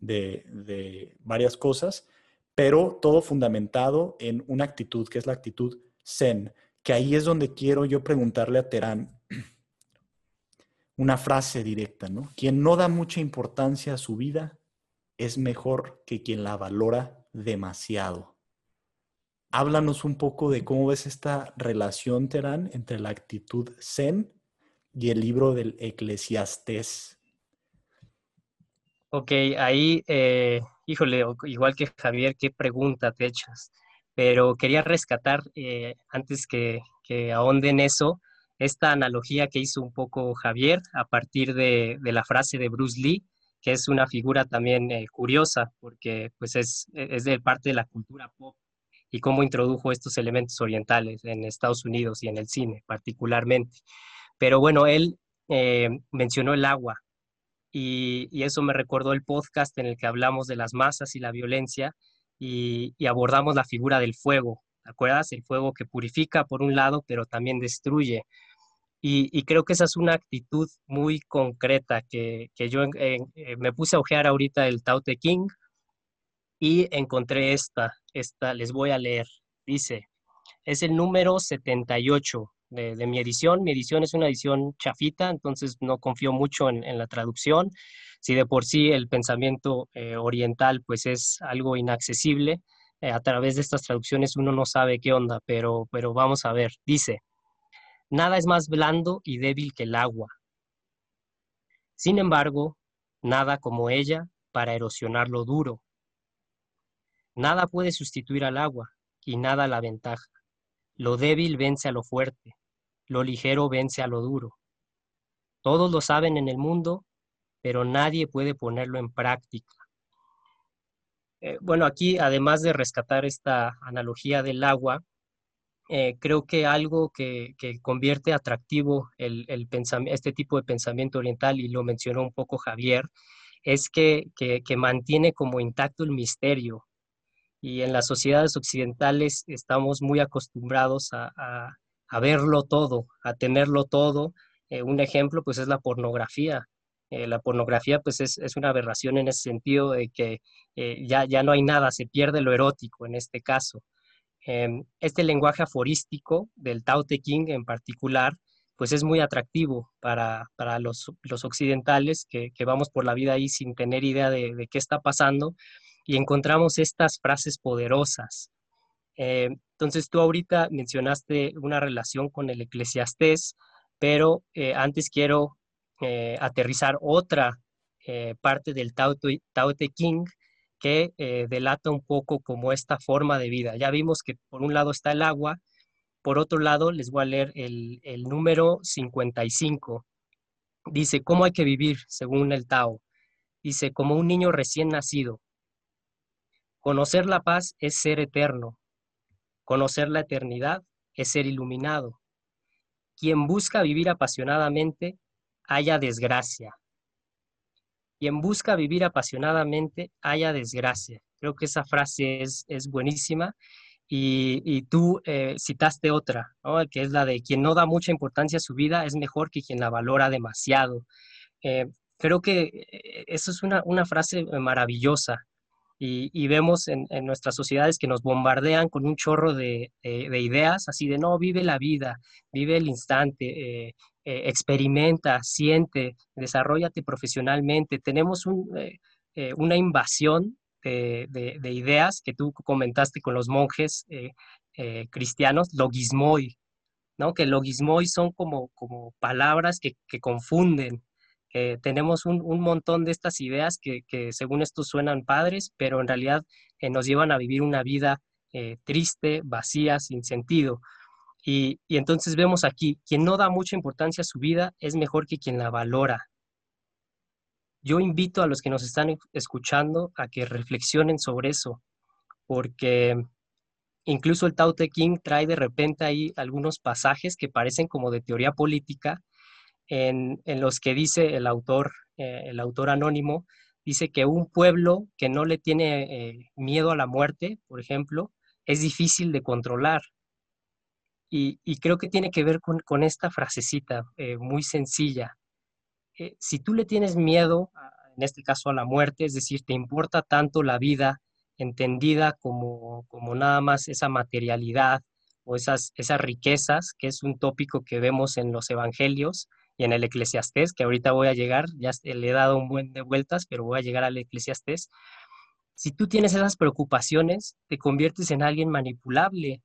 [0.00, 2.08] de, varias cosas,
[2.54, 7.54] pero todo fundamentado en una actitud, que es la actitud zen, que ahí es donde
[7.54, 9.20] quiero yo preguntarle a Terán
[10.96, 12.30] una frase directa, ¿no?
[12.36, 14.58] Quien no da mucha importancia a su vida
[15.16, 18.33] es mejor que quien la valora demasiado
[19.54, 24.32] háblanos un poco de cómo ves esta relación, Terán, entre la actitud zen
[24.92, 27.20] y el libro del Eclesiastés.
[29.10, 33.70] Ok, ahí, eh, híjole, igual que Javier, qué pregunta te echas.
[34.16, 38.20] Pero quería rescatar, eh, antes que, que ahonde en eso,
[38.58, 43.24] esta analogía que hizo un poco Javier a partir de, la frase de Bruce Lee,
[43.60, 47.84] que es una figura también eh, curiosa, porque pues es, es de parte de la
[47.84, 48.56] cultura pop
[49.14, 53.78] y cómo introdujo estos elementos orientales en Estados Unidos y en el cine particularmente.
[54.38, 56.96] Pero bueno, él eh, mencionó el agua
[57.70, 61.30] y, eso me recordó el podcast en el que hablamos de las masas y la
[61.30, 61.94] violencia
[62.40, 64.62] y, abordamos la figura del fuego.
[64.82, 65.30] ¿Te acuerdas?
[65.30, 68.22] El fuego que purifica por un lado, pero también destruye.
[69.00, 73.18] Y, creo que esa es una actitud muy concreta que, yo eh,
[73.58, 75.46] me puse a ojear ahorita el Tao Te King
[76.58, 79.26] y encontré esta, esta les voy a leer.
[79.66, 80.08] Dice,
[80.64, 83.62] es el número 78 de, de mi edición.
[83.62, 87.70] Mi edición es una edición chafita, entonces no confío mucho en, la traducción.
[88.20, 92.60] Si de por sí el pensamiento eh, oriental pues es algo inaccesible,
[93.00, 96.52] eh, a través de estas traducciones uno no sabe qué onda, pero, pero vamos a
[96.52, 96.72] ver.
[96.86, 97.20] Dice,
[98.10, 100.28] nada es más blando y débil que el agua.
[101.96, 102.76] Sin embargo,
[103.22, 105.80] nada como ella para erosionar lo duro
[107.36, 108.90] Nada puede sustituir al agua
[109.24, 110.26] y nada la ventaja.
[110.96, 112.54] Lo débil vence a lo fuerte,
[113.06, 114.54] lo ligero vence a lo duro.
[115.60, 117.04] Todos lo saben en el mundo,
[117.60, 119.74] pero nadie puede ponerlo en práctica.
[121.40, 125.02] Eh, bueno, aquí, además de rescatar esta analogía del agua,
[125.88, 129.46] eh, creo que algo que, convierte atractivo el,
[130.06, 133.06] este tipo de pensamiento oriental, y lo mencionó un poco Javier,
[133.64, 134.30] es que
[134.76, 136.84] mantiene como intacto el misterio,
[137.64, 141.72] y en las sociedades occidentales estamos muy acostumbrados a,
[142.20, 144.34] verlo todo, a tenerlo todo.
[144.68, 146.68] Eh, un ejemplo pues es la pornografía.
[147.08, 150.42] Eh, la pornografía pues es, una aberración en ese sentido de que
[150.76, 153.82] eh, ya, ya no hay nada, se pierde lo erótico en este caso.
[154.44, 158.34] Em, este lenguaje aforístico del Tao Te Ching en particular
[158.76, 160.50] pues es muy atractivo para,
[160.80, 161.10] los,
[161.44, 165.54] occidentales que, vamos por la vida ahí sin tener idea de, de qué está pasando
[166.04, 168.50] y encontramos estas frases poderosas.
[169.16, 173.56] Eh, entonces tú ahorita mencionaste una relación con el eclesiastés,
[173.98, 175.56] pero eh, antes quiero
[176.00, 177.58] eh, aterrizar otra
[178.42, 180.26] parte del Tao, Te King
[180.78, 181.14] que
[181.48, 183.76] delata un poco como esta forma de vida.
[183.78, 185.58] Ya vimos que por un lado está el agua,
[186.20, 190.04] por otro lado les voy a leer el, el número 55.
[190.92, 193.00] Dice, ¿cómo hay que vivir según el Tao?
[193.62, 195.40] Dice, como un niño recién nacido,
[196.84, 198.78] Conocer la paz es ser eterno.
[199.64, 200.82] Conocer la eternidad
[201.14, 202.20] es ser iluminado.
[203.16, 205.16] Quien busca vivir apasionadamente,
[205.66, 206.76] haya desgracia.
[208.18, 211.22] Quien busca vivir apasionadamente, haya desgracia.
[211.40, 213.56] Creo que esa frase es, es buenísima
[214.06, 216.54] Y, tú eh, citaste otra,
[216.90, 219.62] que es la de quien no da mucha importancia a su vida es mejor que
[219.62, 221.06] quien la valora demasiado.
[221.62, 221.86] Eh,
[222.18, 222.60] creo que
[222.92, 225.46] eh, eso es una, frase maravillosa
[225.98, 231.18] y, vemos en, nuestras sociedades que nos bombardean con un chorro de, ideas, así de
[231.18, 232.18] no, vive la vida,
[232.52, 237.98] vive el instante, experimenta, siente, desarrollate profesionalmente.
[238.00, 244.32] Tenemos una invasión de, ideas que tú comentaste con los monjes eh,
[244.76, 246.56] eh, cristianos, logismoi,
[247.18, 247.32] ¿no?
[247.34, 248.70] Que logismoi son como
[249.18, 251.02] palabras que, confunden.
[251.82, 256.44] Tenemos un, montón de estas ideas que, según esto suenan padres, pero en realidad
[256.78, 258.20] eh, nos llevan a vivir una vida
[258.84, 260.80] triste, vacía, sin sentido.
[261.44, 265.26] Y, y, entonces vemos aquí, quien no da mucha importancia a su vida es mejor
[265.26, 266.28] que quien la valora.
[267.82, 271.82] Yo invito a los que nos están escuchando a que reflexionen sobre eso,
[272.46, 273.14] porque
[274.06, 278.22] incluso el Tao Te King trae de repente ahí algunos pasajes que parecen como de
[278.22, 279.20] teoría política,
[279.88, 283.46] en, los que dice el autor, eh, el autor anónimo,
[283.84, 288.32] dice que un pueblo que no le tiene eh, miedo a la muerte, por ejemplo,
[288.66, 290.02] es difícil de controlar.
[291.36, 295.36] Y, creo que tiene que ver con, esta frasecita eh, muy sencilla.
[296.38, 297.72] Si tú le tienes miedo,
[298.16, 301.20] en este caso a la muerte, es decir, te importa tanto la vida
[301.58, 305.02] entendida como, como nada más esa materialidad
[305.42, 309.92] o esas, esas riquezas, que es un tópico que vemos en los evangelios y en
[309.92, 313.46] el eclesiastés, que ahorita voy a llegar, ya le he dado un buen de vueltas,
[313.46, 314.90] pero voy a llegar al eclesiastés.
[315.74, 319.62] Si tú tienes esas preocupaciones, te conviertes en alguien manipulable.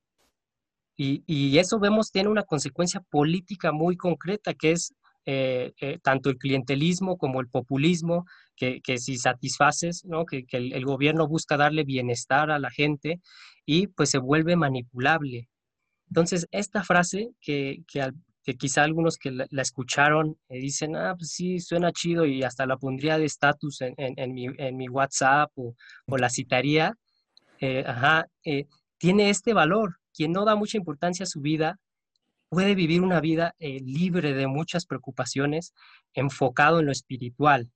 [0.97, 4.93] Y, y eso vemos tiene una consecuencia política muy concreta, que es
[5.31, 10.25] eh, eh, tanto el clientelismo como el populismo, que, si satisfaces, ¿no?
[10.25, 13.21] que, el, gobierno busca darle bienestar a la gente
[13.63, 15.47] y pues se vuelve manipulable.
[16.07, 18.11] Entonces, esta frase que, que,
[18.43, 22.77] quizá algunos que la, escucharon eh, dicen, ah, pues sí, suena chido y hasta la
[22.77, 25.75] pondría de estatus en, en, mi, en, mi, WhatsApp o,
[26.07, 26.95] o la citaría,
[27.85, 28.27] ajá,
[28.97, 29.97] tiene este valor.
[30.13, 31.79] Quien no da mucha importancia a su vida
[32.49, 35.73] puede vivir una vida eh, libre de muchas preocupaciones,
[36.13, 37.71] enfocado en lo espiritual.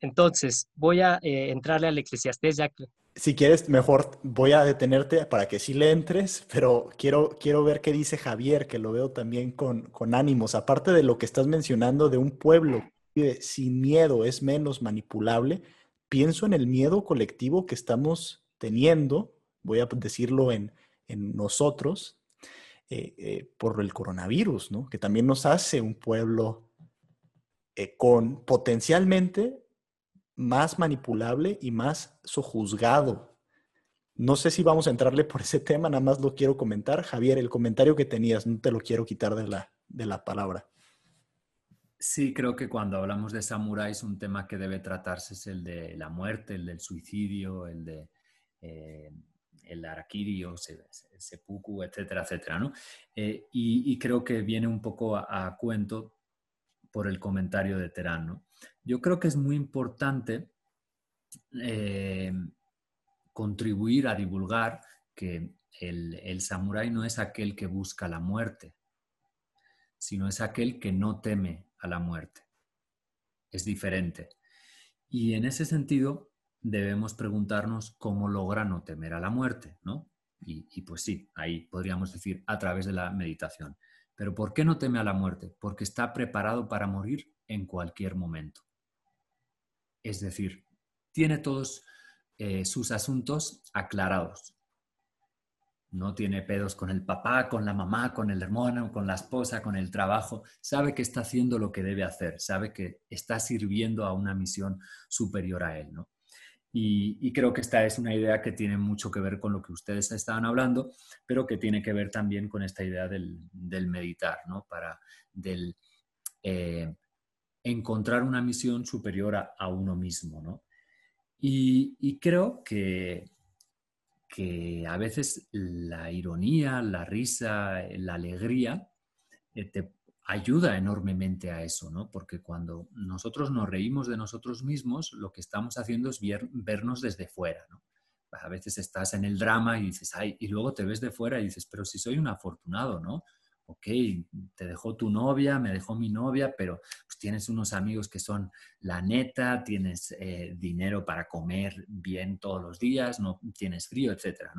[0.00, 2.86] Entonces, voy a eh, entrarle al eclesiastés ya que...
[3.14, 7.80] Si quieres, mejor voy a detenerte para que sí le entres, pero quiero, quiero ver
[7.80, 10.54] qué dice Javier, que lo veo también con, con ánimos.
[10.54, 15.62] Aparte de lo que estás mencionando de un pueblo que sin miedo es menos manipulable,
[16.08, 20.72] pienso en el miedo colectivo que estamos teniendo, voy a decirlo en,
[21.08, 22.20] en nosotros,
[22.92, 24.88] eh, eh, por el coronavirus, ¿no?
[24.88, 26.68] que también nos hace un pueblo
[27.76, 29.64] eh, con potencialmente
[30.40, 33.38] más manipulable y más sojuzgado.
[34.14, 37.02] No sé si vamos a entrarle por ese tema, nada más lo quiero comentar.
[37.02, 40.66] Javier, el comentario que tenías, no te lo quiero quitar de la, de la palabra.
[41.98, 45.96] Sí, creo que cuando hablamos de samuráis, un tema que debe tratarse es el de
[45.96, 48.08] la muerte, el del suicidio, el de
[49.70, 52.58] el araquirio, seppuku, etcétera, etcétera.
[52.58, 52.72] ¿no?
[53.14, 56.16] Eh, y, creo que viene un poco a, cuento
[56.90, 58.42] por el comentario de Terán.
[58.82, 60.50] Yo creo que es muy importante
[61.60, 62.32] eh,
[63.32, 64.80] contribuir a divulgar
[65.14, 68.74] que el, el samurái no es aquel que busca la muerte,
[69.98, 72.42] sino es aquel que no teme a la muerte.
[73.50, 74.30] Es diferente.
[75.08, 80.10] Y en ese sentido, debemos preguntarnos cómo logra no temer a la muerte, ¿no?
[80.42, 83.76] Y, pues sí, ahí podríamos decir a través de la meditación.
[84.20, 85.56] Pero ¿por qué no teme a la muerte?
[85.58, 88.60] Porque está preparado para morir en cualquier momento.
[90.02, 90.66] Es decir,
[91.10, 91.82] tiene todos
[92.36, 94.54] eh, sus asuntos aclarados.
[95.92, 99.62] No tiene pedos con el papá, con la mamá, con el hermano, con la esposa,
[99.62, 100.42] con el trabajo.
[100.60, 104.80] Sabe que está haciendo lo que debe hacer, sabe que está sirviendo a una misión
[105.08, 106.10] superior a él, ¿no?
[106.72, 109.72] Y, creo que esta es una idea que tiene mucho que ver con lo que
[109.72, 110.92] ustedes estaban hablando,
[111.26, 113.40] pero que tiene que ver también con esta idea del,
[113.88, 114.66] meditar, ¿no?
[114.68, 115.00] Para
[115.32, 115.76] del,
[116.42, 116.94] eh,
[117.64, 120.62] encontrar una misión superior a, uno mismo, ¿no?
[121.40, 123.24] Y, creo que,
[124.28, 128.90] que a veces la ironía, la risa, la alegría
[129.54, 129.92] eh, te,
[130.24, 132.10] ayuda enormemente a eso, ¿no?
[132.10, 136.20] Porque cuando nosotros nos reímos de nosotros mismos, lo que estamos haciendo es
[136.52, 137.82] vernos desde fuera, ¿no?
[138.32, 141.40] A veces estás en el drama y dices, ay, y luego te ves de fuera
[141.40, 143.24] y dices, pero si soy un afortunado, ¿no?
[143.70, 143.86] ok,
[144.54, 148.50] te dejó tu novia, me dejó mi novia, pero pues, tienes unos amigos que son
[148.80, 154.50] la neta, tienes eh, dinero para comer bien todos los días, no tienes frío, etc.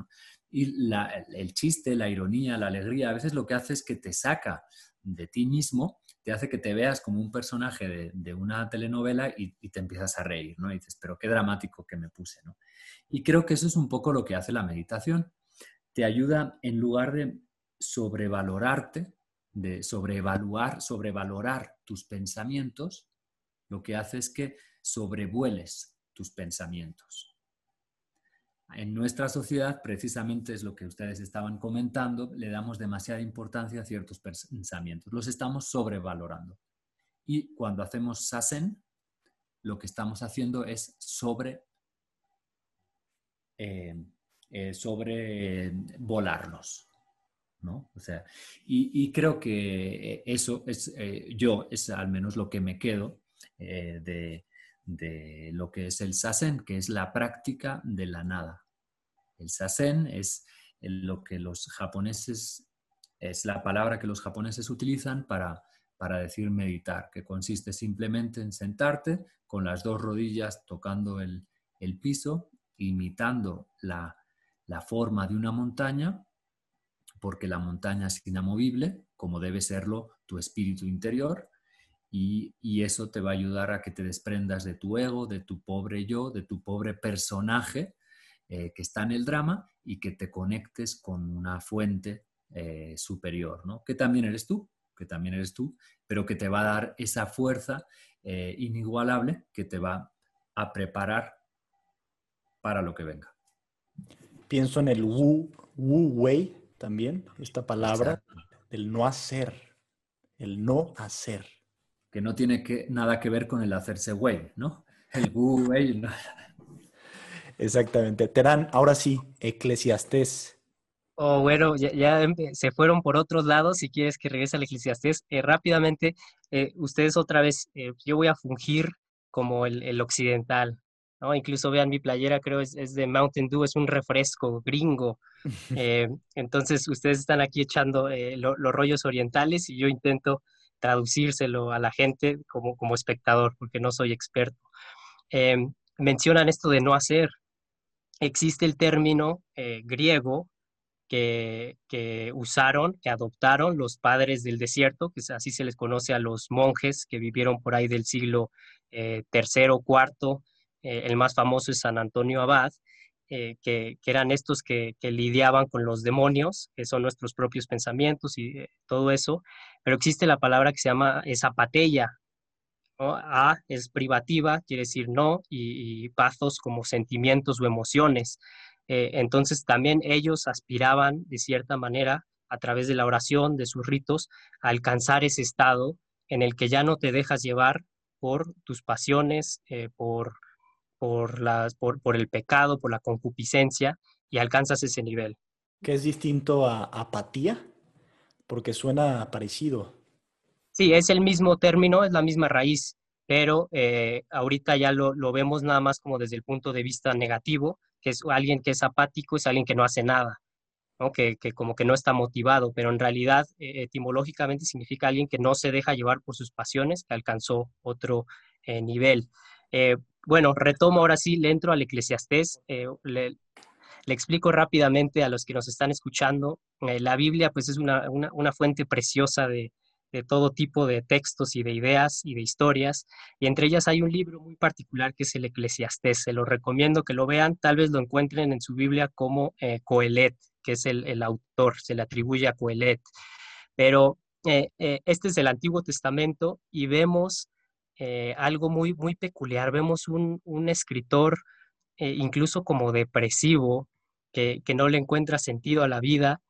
[0.49, 0.91] Y
[1.36, 4.64] el chiste, la ironía, la alegría, a veces lo que hace es que te saca
[5.04, 9.52] de ti mismo, te hace que te veas como un personaje de, una telenovela y,
[9.70, 10.72] te empiezas a reír, ¿no?
[10.72, 12.58] Y dices, pero qué dramático que me puse, ¿no?
[13.10, 15.32] Y creo que eso es un poco lo que hace la meditación.
[15.93, 17.41] Te ayuda, en lugar de
[17.80, 19.14] sobrevalorarte,
[19.54, 23.10] de sobrevaluar, sobrevalorar tus pensamientos,
[23.68, 27.31] lo que hace es que sobrevueles tus pensamientos.
[28.76, 33.86] En nuestra sociedad, precisamente es lo que ustedes estaban comentando, le damos demasiada importancia a
[33.86, 36.58] ciertos pensamientos, los estamos sobrevalorando.
[37.26, 38.82] Y cuando hacemos sasen,
[39.64, 41.64] lo que estamos haciendo es sobre,
[43.58, 43.96] eh,
[44.50, 46.88] eh, sobre volarnos.
[47.62, 47.92] ¿no?
[47.94, 48.24] O sea,
[48.66, 53.22] y, creo que eso es, eh, yo, es al menos lo que me quedo
[53.58, 54.44] eh,
[54.86, 58.66] de, lo que es el sasen, que es la práctica de la nada.
[59.38, 60.46] El sasen es
[60.82, 62.68] lo que los japoneses,
[63.20, 65.64] es la palabra que los japoneses utilizan para,
[65.98, 71.48] para decir meditar, que consiste simplemente en sentarte con las dos rodillas tocando el,
[72.00, 74.16] piso, imitando la,
[74.68, 76.26] la forma de una montaña
[77.22, 81.51] porque la montaña es inamovible, como debe serlo tu espíritu interior,
[82.12, 85.62] y, eso te va a ayudar a que te desprendas de tu ego, de tu
[85.62, 87.95] pobre yo, de tu pobre personaje
[88.49, 93.66] eh, que está en el drama y que te conectes con una fuente eh, superior,
[93.66, 93.84] ¿no?
[93.86, 97.28] Que también eres tú, que también eres tú, pero que te va a dar esa
[97.28, 97.88] fuerza
[98.24, 100.12] eh, inigualable que te va
[100.55, 101.38] a preparar
[102.59, 103.34] para lo que venga.
[104.49, 108.22] Pienso en el Wu, wu Wei, también, esta palabra
[108.70, 109.78] del no hacer,
[110.38, 111.61] el no hacer.
[112.12, 114.86] Que no tiene que, nada que ver con el hacerse güey, ¿no?
[115.12, 116.01] El güey.
[117.57, 118.28] Exactamente.
[118.28, 120.57] Terán, ahora sí, Eclesiastés.
[121.16, 123.78] Oh, bueno, ya, se fueron por otros lados.
[123.78, 126.16] Si quieres que regrese al Eclesiastés, eh, rápidamente,
[126.49, 128.89] eh, ustedes otra vez, eh, yo voy a fungir
[129.30, 130.82] como el, el occidental,
[131.36, 135.20] Incluso vean mi playera, creo es, es de Mountain Dew, es un refresco gringo.
[135.76, 140.43] Eh, entonces ustedes están aquí echando eh, los rollos orientales y yo intento
[140.82, 144.60] traducírselo a la gente como, espectador, porque no soy experto.
[145.30, 145.56] Eh,
[145.98, 147.30] mencionan esto de no hacer.
[148.20, 150.48] Existe el término griego
[151.08, 151.78] que,
[152.36, 157.06] usaron, que adoptaron los padres del desierto, que así se les conoce a los monjes
[157.06, 158.52] que vivieron por ahí del siglo
[159.32, 160.44] tercero, cuarto,
[160.84, 162.72] eh, el más famoso es San Antonio Abad,
[163.34, 168.58] eh, que, eran estos que, lidiaban con los demonios, que son nuestros propios pensamientos y
[168.58, 169.42] eh, todo eso,
[169.86, 172.10] pero existe la palabra que se llama zapatella.
[173.00, 176.14] A es privativa, quiere decir no, y, y
[176.62, 178.38] como sentimientos o emociones.
[178.88, 184.28] entonces también ellos aspiraban de cierta manera a través de la oración, de sus ritos,
[184.62, 187.86] a alcanzar ese estado en el que ya no te dejas llevar
[188.20, 189.62] por tus pasiones,
[189.96, 190.34] por
[191.02, 193.97] por, las, por, por el pecado, por la concupiscencia,
[194.30, 195.36] y alcanzas ese nivel.
[195.82, 197.66] ¿Qué es distinto a apatía?
[198.45, 199.95] Porque suena parecido.
[200.72, 205.32] Sí, es el mismo término, es la misma raíz, pero eh, ahorita ya lo, lo,
[205.32, 208.84] vemos nada más como desde el punto de vista negativo, que es alguien que es
[208.84, 210.39] apático, es alguien que no hace nada,
[210.99, 211.12] ¿no?
[211.12, 215.39] Que, que, como que no está motivado, pero en realidad eh, etimológicamente significa alguien que
[215.39, 218.28] no se deja llevar por sus pasiones, que alcanzó otro
[218.68, 219.30] eh, nivel
[220.26, 223.38] bueno, retomo ahora sí, le entro al eclesiastés, eh, le,
[224.08, 226.60] explico rápidamente a los que nos están escuchando.
[226.82, 228.04] Eh, la Biblia pues es una,
[228.52, 229.72] fuente preciosa de,
[230.28, 233.08] todo tipo de textos y de ideas y de historias,
[233.40, 236.24] y entre ellas hay un libro muy particular que es el eclesiastés.
[236.24, 239.80] Se lo recomiendo que lo vean, tal vez lo encuentren en su Biblia como eh,
[239.86, 243.02] Coelet, que es el, autor, se le atribuye a Coelet.
[243.76, 247.48] Pero este es el Antiguo Testamento y vemos
[248.04, 249.72] eh, algo muy, muy peculiar.
[249.72, 251.38] Vemos un, escritor
[251.97, 253.88] eh, incluso como depresivo,
[254.34, 256.41] que, no le encuentra sentido a la vida.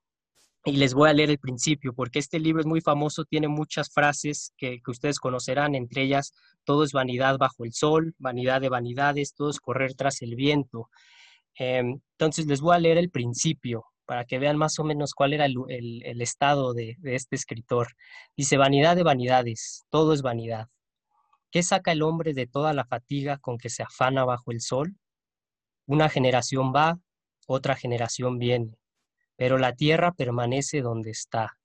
[0.64, 3.90] Y les voy a leer el principio, porque este libro es muy famoso, tiene muchas
[3.94, 6.32] frases que, ustedes conocerán, entre ellas,
[6.64, 10.90] todo es vanidad bajo el sol, vanidad de vanidades, todo es correr tras el viento.
[11.56, 15.34] Em, entonces les voy a leer el principio para que vean más o menos cuál
[15.34, 17.90] era el estado de, de este escritor.
[18.38, 20.70] Dice, vanidad de vanidades, todo es vanidad.
[21.52, 24.96] ¿Qué saca el hombre de toda la fatiga con que se afana bajo el sol?
[25.86, 27.00] Una generación va,
[27.46, 28.80] otra generación viene,
[29.36, 31.58] pero la tierra permanece donde está.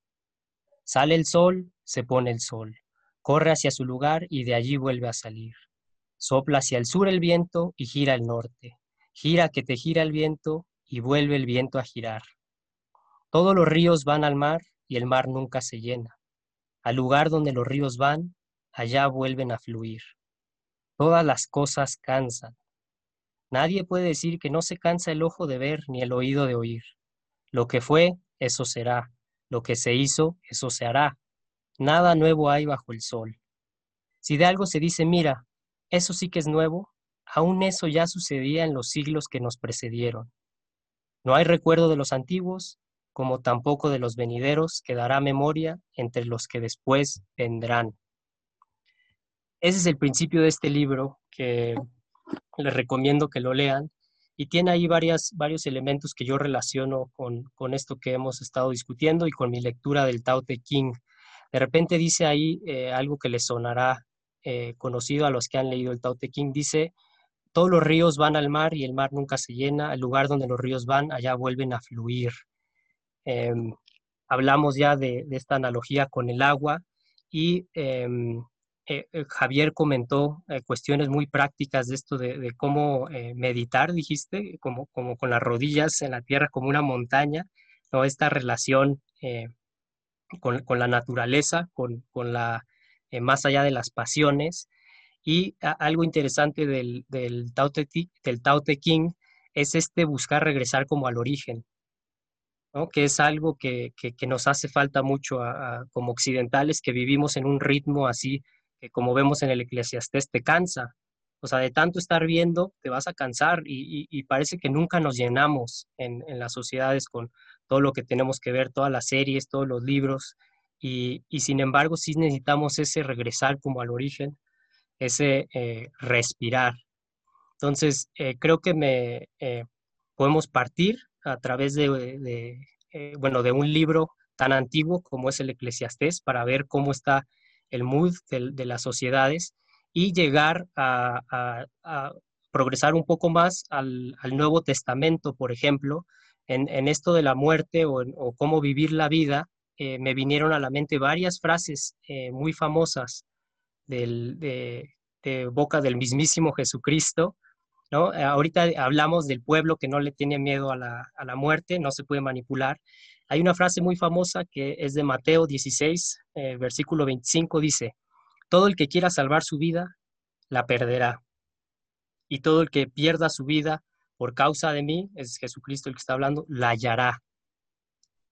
[0.83, 2.77] Sale el sol, se pone el sol,
[3.23, 5.55] corre hacia su lugar y de allí vuelve a salir.
[6.17, 8.79] Sopla hacia el sur el viento y gira el norte.
[9.13, 12.23] Gira que te gira el viento y vuelve el viento a girar.
[13.31, 16.19] Todos los ríos van al mar y el mar nunca se llena.
[16.83, 18.35] Al lugar donde los ríos van,
[18.77, 20.03] allá vuelven a fluir.
[20.99, 22.57] Todas las cosas cansan.
[23.51, 26.57] Nadie puede decir que no se cansa el ojo de ver ni el oído de
[26.57, 26.83] oír.
[27.51, 29.13] Lo que fue, eso será.
[29.49, 31.19] Lo que se hizo, eso se hará.
[31.79, 33.39] Nada nuevo hay bajo el sol.
[34.21, 35.47] Si de algo se dice, mira,
[35.89, 36.91] eso sí que es nuevo,
[37.25, 40.33] aún eso ya sucedía en los siglos que nos precedieron.
[41.25, 42.79] No hay recuerdo de los antiguos,
[43.13, 47.97] como tampoco de los venideros quedará memoria entre los que después vendrán.
[49.61, 51.75] Ese es el principio de este libro que
[52.59, 53.91] les recomiendo que lo lean
[54.37, 58.71] y tiene ahí varias, varios elementos que yo relaciono con, con esto que hemos estado
[58.71, 60.93] discutiendo y con mi lectura del Tao Te King.
[61.53, 64.05] De repente dice ahí eh, algo que les sonará
[64.43, 66.53] eh, conocido a los que han leído el Tao Te King.
[66.53, 66.93] Dice,
[67.53, 69.95] todos los ríos van al mar y el mar nunca se llena.
[69.95, 72.33] El lugar donde los ríos van, allá vuelven a fluir.
[73.25, 73.73] Em,
[74.29, 76.83] hablamos ya de, esta analogía con el agua
[77.31, 78.43] y em,
[78.89, 84.87] eh, eh, Javier comentó eh, cuestiones muy prácticas de esto de, cómo meditar, dijiste, como,
[84.87, 87.47] como con las rodillas en la tierra como una montaña,
[87.93, 88.05] ¿no?
[88.05, 89.03] esta relación
[90.41, 92.65] con, con, la naturaleza, con, con la,
[93.21, 94.69] más allá de las pasiones.
[95.25, 97.89] Y algo interesante del, del, Tao Te,
[98.23, 99.11] del Tao Te King
[99.55, 101.65] es este buscar regresar como al origen,
[102.73, 102.89] ¿no?
[102.89, 105.41] que es algo que, que, que, nos hace falta mucho
[105.91, 108.45] como occidentales, que vivimos en un ritmo así
[108.81, 110.95] que como vemos en el Eclesiastés te cansa.
[111.41, 115.17] O sea, de tanto estar viendo, te vas a cansar y, parece que nunca nos
[115.17, 117.31] llenamos en, las sociedades con
[117.69, 120.37] todo lo que tenemos que ver, todas las series, todos los libros.
[120.81, 124.39] Y, sin embargo, sí necesitamos ese regresar como al origen,
[124.99, 126.75] ese eh, respirar.
[127.53, 129.65] Entonces, eh, creo que me, eh,
[130.15, 132.59] podemos partir a través de,
[133.19, 137.27] bueno, de un libro tan antiguo como es el Eclesiastés para ver cómo está
[137.71, 139.55] el mood de, las sociedades
[139.93, 141.65] y llegar a,
[142.51, 146.07] progresar un poco más al, Nuevo Testamento, por ejemplo,
[146.47, 149.49] en, esto de la muerte o, cómo vivir la vida,
[149.79, 153.25] eh, me vinieron a la mente varias frases eh, muy famosas
[153.87, 154.89] de,
[155.53, 157.37] boca del mismísimo Jesucristo.
[157.91, 158.13] ¿no?
[158.13, 162.21] Ahorita hablamos del pueblo que no le tiene miedo a la muerte, no se puede
[162.21, 162.79] manipular,
[163.29, 167.97] hay una frase muy famosa que es de Mateo 16, eh, versículo 25, dice,
[168.49, 169.97] todo el que quiera salvar su vida,
[170.49, 171.23] la perderá.
[172.29, 173.83] Y todo el que pierda su vida
[174.17, 177.23] por causa de mí, es Jesucristo el que está hablando, la hallará.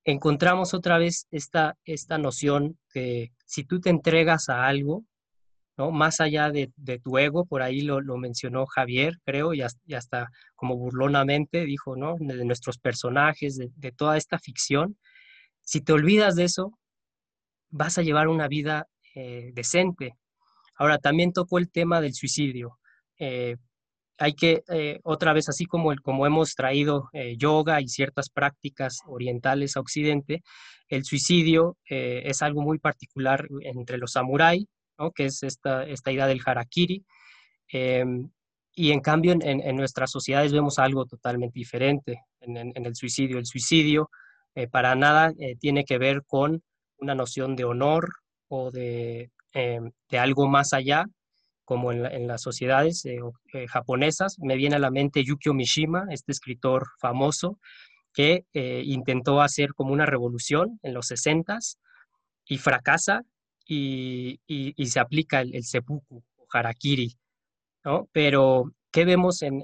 [0.05, 5.05] Encontramos otra vez esta, esta noción que si tú te entregas a algo,
[5.77, 5.91] ¿no?
[5.91, 6.71] Más allá de,
[7.03, 12.17] tu ego, por ahí lo, mencionó Javier, creo, y hasta, como burlonamente dijo, ¿no?
[12.19, 14.97] De, nuestros personajes, de, toda esta ficción.
[15.63, 16.79] Si te olvidas de eso,
[17.71, 20.17] vas a llevar una vida eh, decente.
[20.77, 22.79] Ahora, también tocó el tema del suicidio.
[23.19, 23.57] Eh,
[24.19, 29.77] hay que, eh, otra vez, así como, como hemos traído yoga y ciertas prácticas orientales
[29.77, 30.43] a Occidente,
[30.89, 34.69] el suicidio es algo muy particular entre los samuráis
[35.15, 37.05] que es esta, esta idea del harakiri.
[37.69, 38.31] Em,
[38.75, 43.39] y en cambio en, en, nuestras sociedades vemos algo totalmente diferente en, el suicidio.
[43.39, 44.11] El suicidio
[44.55, 46.63] eh, para nada eh, tiene que ver con
[46.99, 48.09] una noción de honor
[48.49, 51.07] o de, em, de algo más allá,
[51.65, 53.21] como en, las sociedades eh,
[53.69, 54.37] japonesas.
[54.39, 57.59] Me viene a la mente Yukio Mishima, este escritor famoso,
[58.13, 61.59] que intentó hacer como una revolución en los 60
[62.47, 63.25] y fracasa
[63.67, 64.41] y,
[64.87, 67.17] se aplica el, el, o harakiri,
[67.85, 68.09] ¿no?
[68.13, 69.61] Pero, ¿qué vemos en,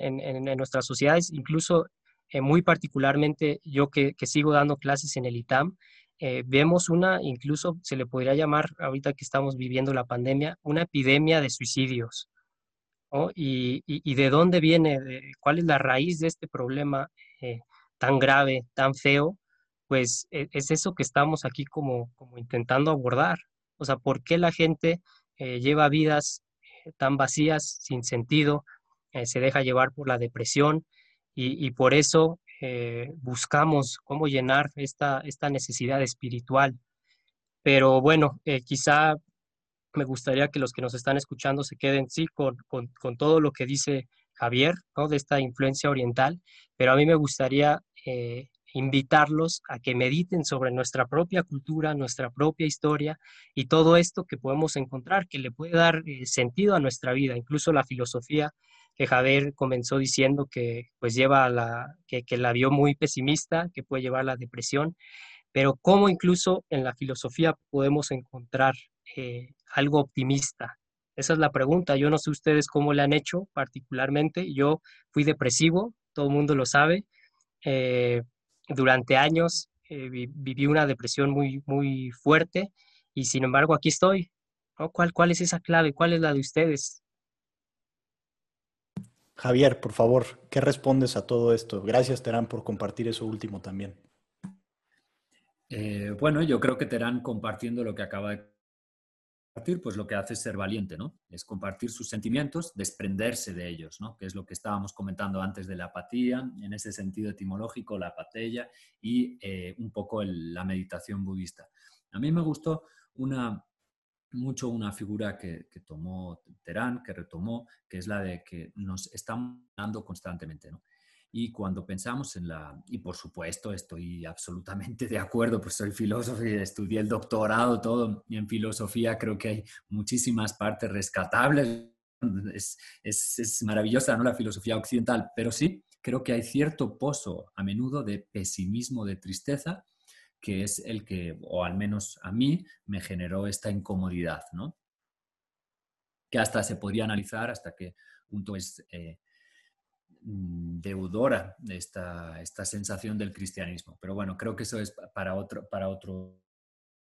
[0.57, 1.31] nuestras sociedades?
[1.33, 1.87] Incluso,
[2.31, 5.77] eh, muy particularmente, yo que, sigo dando clases en el ITAM,
[6.19, 10.83] eh, vemos una, incluso se le podría llamar, ahorita que estamos viviendo la pandemia, una
[10.83, 12.29] epidemia de suicidios.
[13.35, 14.99] Y, de dónde viene,
[15.41, 17.09] cuál es la raíz de este problema
[17.41, 17.61] eh,
[17.99, 19.37] tan grave, tan feo,
[19.89, 23.39] pues e, es eso que estamos aquí como intentando abordar.
[23.81, 25.01] O sea, ¿por qué la gente
[25.37, 26.43] eh, lleva vidas
[26.85, 28.65] eh, tan vacías, sin sentido,
[29.13, 30.85] eh, se deja llevar por la depresión
[31.35, 32.39] y, por eso
[33.23, 36.79] buscamos cómo llenar esta, esta necesidad espiritual?
[37.63, 39.15] Pero bueno, quizá
[39.95, 43.53] me gustaría que los que nos están escuchando se queden, sí, con, con, todo lo
[43.53, 45.09] que dice Javier, ¿no?
[45.09, 46.43] De esta influencia oriental,
[46.77, 47.81] pero a mí me gustaría
[48.73, 53.19] invitarlos a que mediten sobre nuestra propia cultura, nuestra propia historia
[53.55, 57.37] y todo esto que podemos encontrar que le puede dar eh, sentido a nuestra vida,
[57.37, 58.53] incluso la filosofía
[58.95, 63.83] que Javier comenzó diciendo que pues lleva a la, que, la vio muy pesimista, que
[63.83, 64.97] puede llevar a la depresión,
[65.53, 68.75] pero cómo incluso en la filosofía podemos encontrar
[69.17, 70.77] eh, algo optimista.
[71.17, 71.97] Esa es la pregunta.
[71.97, 74.53] Yo no sé ustedes cómo le han hecho particularmente.
[74.53, 77.05] Yo fui depresivo, todo el mundo lo sabe.
[77.65, 78.23] Eh,
[78.75, 82.73] durante años eh, viví una depresión muy, muy fuerte
[83.15, 84.31] y sin embargo aquí estoy.
[84.93, 85.93] ¿Cuál, ¿Cuál es esa clave?
[85.93, 87.03] ¿Cuál es la de ustedes?
[89.35, 91.83] Javier, por favor, ¿qué respondes a todo esto?
[91.83, 93.95] Gracias, Terán, por compartir eso último también.
[95.71, 98.51] Eh, bueno, yo creo que Terán compartiendo lo que acaba de
[99.53, 101.19] compartir, pues lo que hace es ser valiente, ¿no?
[101.29, 104.17] Es compartir sus sentimientos, desprenderse de ellos, ¿no?
[104.17, 108.09] Que es lo que estábamos comentando antes de la apatía, en ese sentido etimológico, la
[108.09, 108.69] apatía
[109.01, 111.69] y eh, un poco la meditación budista.
[112.13, 112.85] A mí me gustó
[113.15, 113.65] una,
[114.33, 119.13] mucho una figura que, que, tomó Terán, que retomó, que es la de que nos
[119.13, 120.83] estamos dando constantemente, ¿no?
[121.33, 126.45] Y cuando pensamos en la, y por supuesto estoy absolutamente de acuerdo, pues soy filósofo
[126.45, 131.89] y estudié el doctorado, todo, en filosofía creo que hay muchísimas partes rescatables,
[132.53, 134.25] es, es, es maravillosa ¿no?
[134.25, 139.17] la filosofía occidental, pero sí creo que hay cierto pozo a menudo de pesimismo, de
[139.17, 139.87] tristeza,
[140.41, 144.77] que es el que, o al menos a mí, me generó esta incomodidad, ¿no?
[146.31, 147.95] Que hasta se podría analizar hasta que
[148.27, 149.30] punto es eh, Mm,
[150.23, 153.99] deudora de esta, esta sensación del cristianismo.
[154.01, 156.39] Pero bueno, creo que eso es para otro, para otro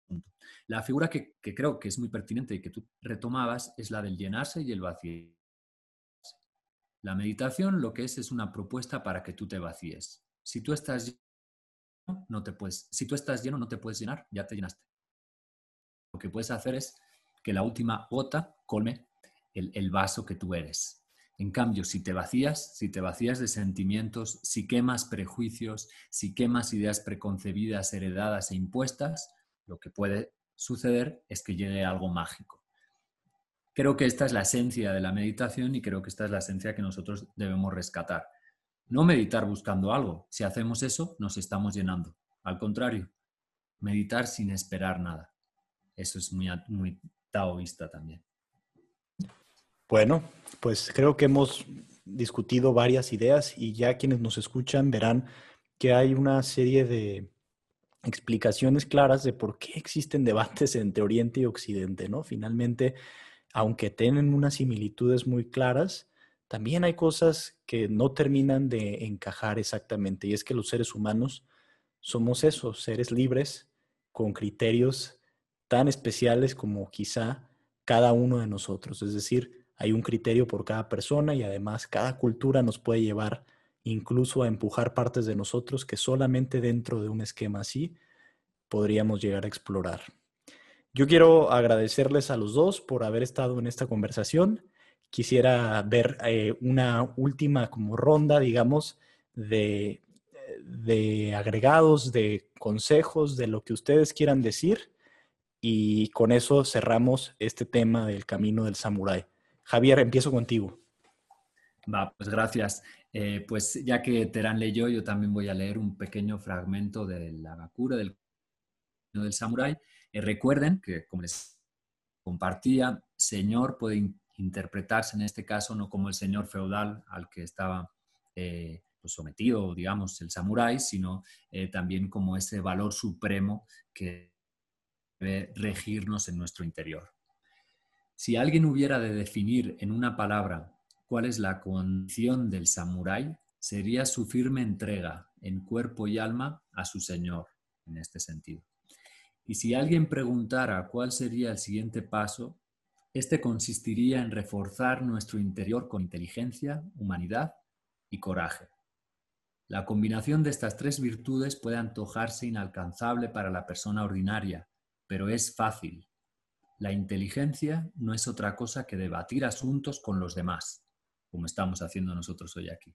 [0.07, 0.31] punto.
[0.67, 4.17] La figura que, creo que es muy pertinente y que tú retomabas es la del
[4.17, 5.35] llenarse y el vacío.
[7.03, 10.25] La meditación lo que es es una propuesta para que tú te vacíes.
[10.43, 14.27] Si tú estás lleno, no te puedes, si tú estás lleno, no te puedes llenar,
[14.31, 14.83] ya te llenaste.
[16.13, 16.97] Lo que puedes hacer es
[17.43, 19.07] que la última gota colme
[19.55, 21.06] el vaso que tú eres.
[21.39, 26.73] En cambio, si te vacías, si te vacías de sentimientos, si quemas prejuicios, si quemas
[26.73, 29.35] ideas preconcebidas, heredadas e impuestas,
[29.67, 32.63] lo que puede suceder es que llegue algo mágico.
[33.75, 36.39] Creo que esta es la esencia de la meditación y creo que esta es la
[36.39, 38.27] esencia que nosotros debemos rescatar.
[38.89, 40.27] No meditar buscando algo.
[40.31, 42.17] Si hacemos eso, nos estamos llenando.
[42.45, 43.11] Al contrario,
[43.81, 45.35] meditar sin esperar nada.
[45.95, 46.99] Eso es muy, muy
[47.31, 48.26] taoísta también.
[49.89, 50.25] Bueno,
[50.59, 51.65] pues creo que hemos
[52.05, 55.27] discutido varias ideas y ya quienes nos escuchan verán
[55.79, 57.31] que hay una serie de
[58.03, 62.25] explicaciones claras de por qué existen debates entre Oriente y Occidente, ¿no?
[62.25, 62.95] Finalmente,
[63.53, 66.09] aunque tienen unas similitudes muy claras,
[66.49, 71.45] también hay cosas que no terminan de encajar exactamente y es que los seres humanos
[72.01, 73.69] somos esos, seres libres
[74.11, 75.21] con criterios
[75.69, 77.49] tan especiales como quizá
[77.85, 82.17] cada uno de nosotros, es decir, hay un criterio por cada persona y además cada
[82.17, 83.45] cultura nos puede llevar
[83.85, 87.95] incluso a empujar partes de nosotros que solamente dentro de un esquema así
[88.69, 90.01] podríamos llegar a explorar.
[90.93, 94.65] Yo quiero agradecerles a los dos por haber estado en esta conversación.
[95.11, 98.99] Quisiera ver eh, una última como ronda, digamos,
[99.35, 100.01] de,
[100.65, 104.91] de agregados, de consejos, de lo que ustedes quieran decir.
[105.61, 109.27] Y con eso cerramos este tema del camino del samurái.
[109.67, 110.81] Javier, empiezo contigo.
[111.93, 112.83] Va, pues gracias.
[113.13, 117.33] Eh, pues ya que Terán leyó, yo también voy a leer un pequeño fragmento de
[117.33, 118.17] la Bakura del,
[119.13, 119.77] del Samurái.
[120.13, 121.59] Eh, recuerden que, como les
[122.23, 127.91] compartía, señor puede interpretarse en este caso no como el señor feudal al que estaba
[128.37, 131.25] eh, pues sometido, digamos, el samurái, sino
[131.73, 134.33] también como ese valor supremo que
[135.19, 137.16] debe regirnos en nuestro interior.
[138.17, 140.75] Si alguien hubiera de definir en una palabra
[141.07, 146.85] cuál es la condición del samurái, sería su firme entrega en cuerpo y alma a
[146.87, 147.47] su señor,
[147.85, 148.63] en este sentido.
[149.45, 152.59] Y si alguien preguntara cuál sería el siguiente paso,
[153.13, 157.55] este consistiría en reforzar nuestro interior con inteligencia, humanidad
[158.11, 158.69] y coraje.
[159.69, 164.69] La combinación de estas tres virtudes puede antojarse inalcanzable para la persona ordinaria,
[165.07, 166.09] pero es fácil,
[166.79, 170.85] la inteligencia no es otra cosa que debatir asuntos con los demás,
[171.31, 172.95] como estamos haciendo nosotros hoy aquí.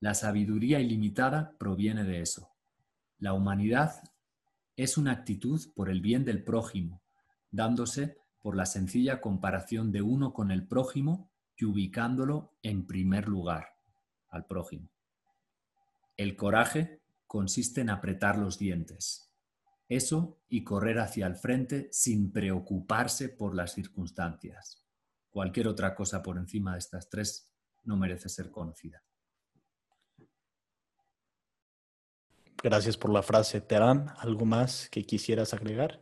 [0.00, 2.50] La sabiduría ilimitada proviene de eso.
[3.18, 4.02] La humanidad
[4.76, 7.02] es una actitud por el bien del prójimo,
[7.50, 13.74] dándose por la sencilla comparación de uno con el prójimo y ubicándolo en primer lugar
[14.28, 14.88] al prójimo.
[16.16, 19.27] El coraje consiste en apretar los dientes.
[19.88, 24.84] Eso y correr hacia el frente sin preocuparse por las circunstancias.
[25.30, 27.50] Cualquier otra cosa por encima de estas tres
[27.84, 29.02] no merece ser conocida.
[32.62, 34.08] Gracias por la frase, Terán.
[34.18, 36.00] ¿Algo más que quisieras agregar?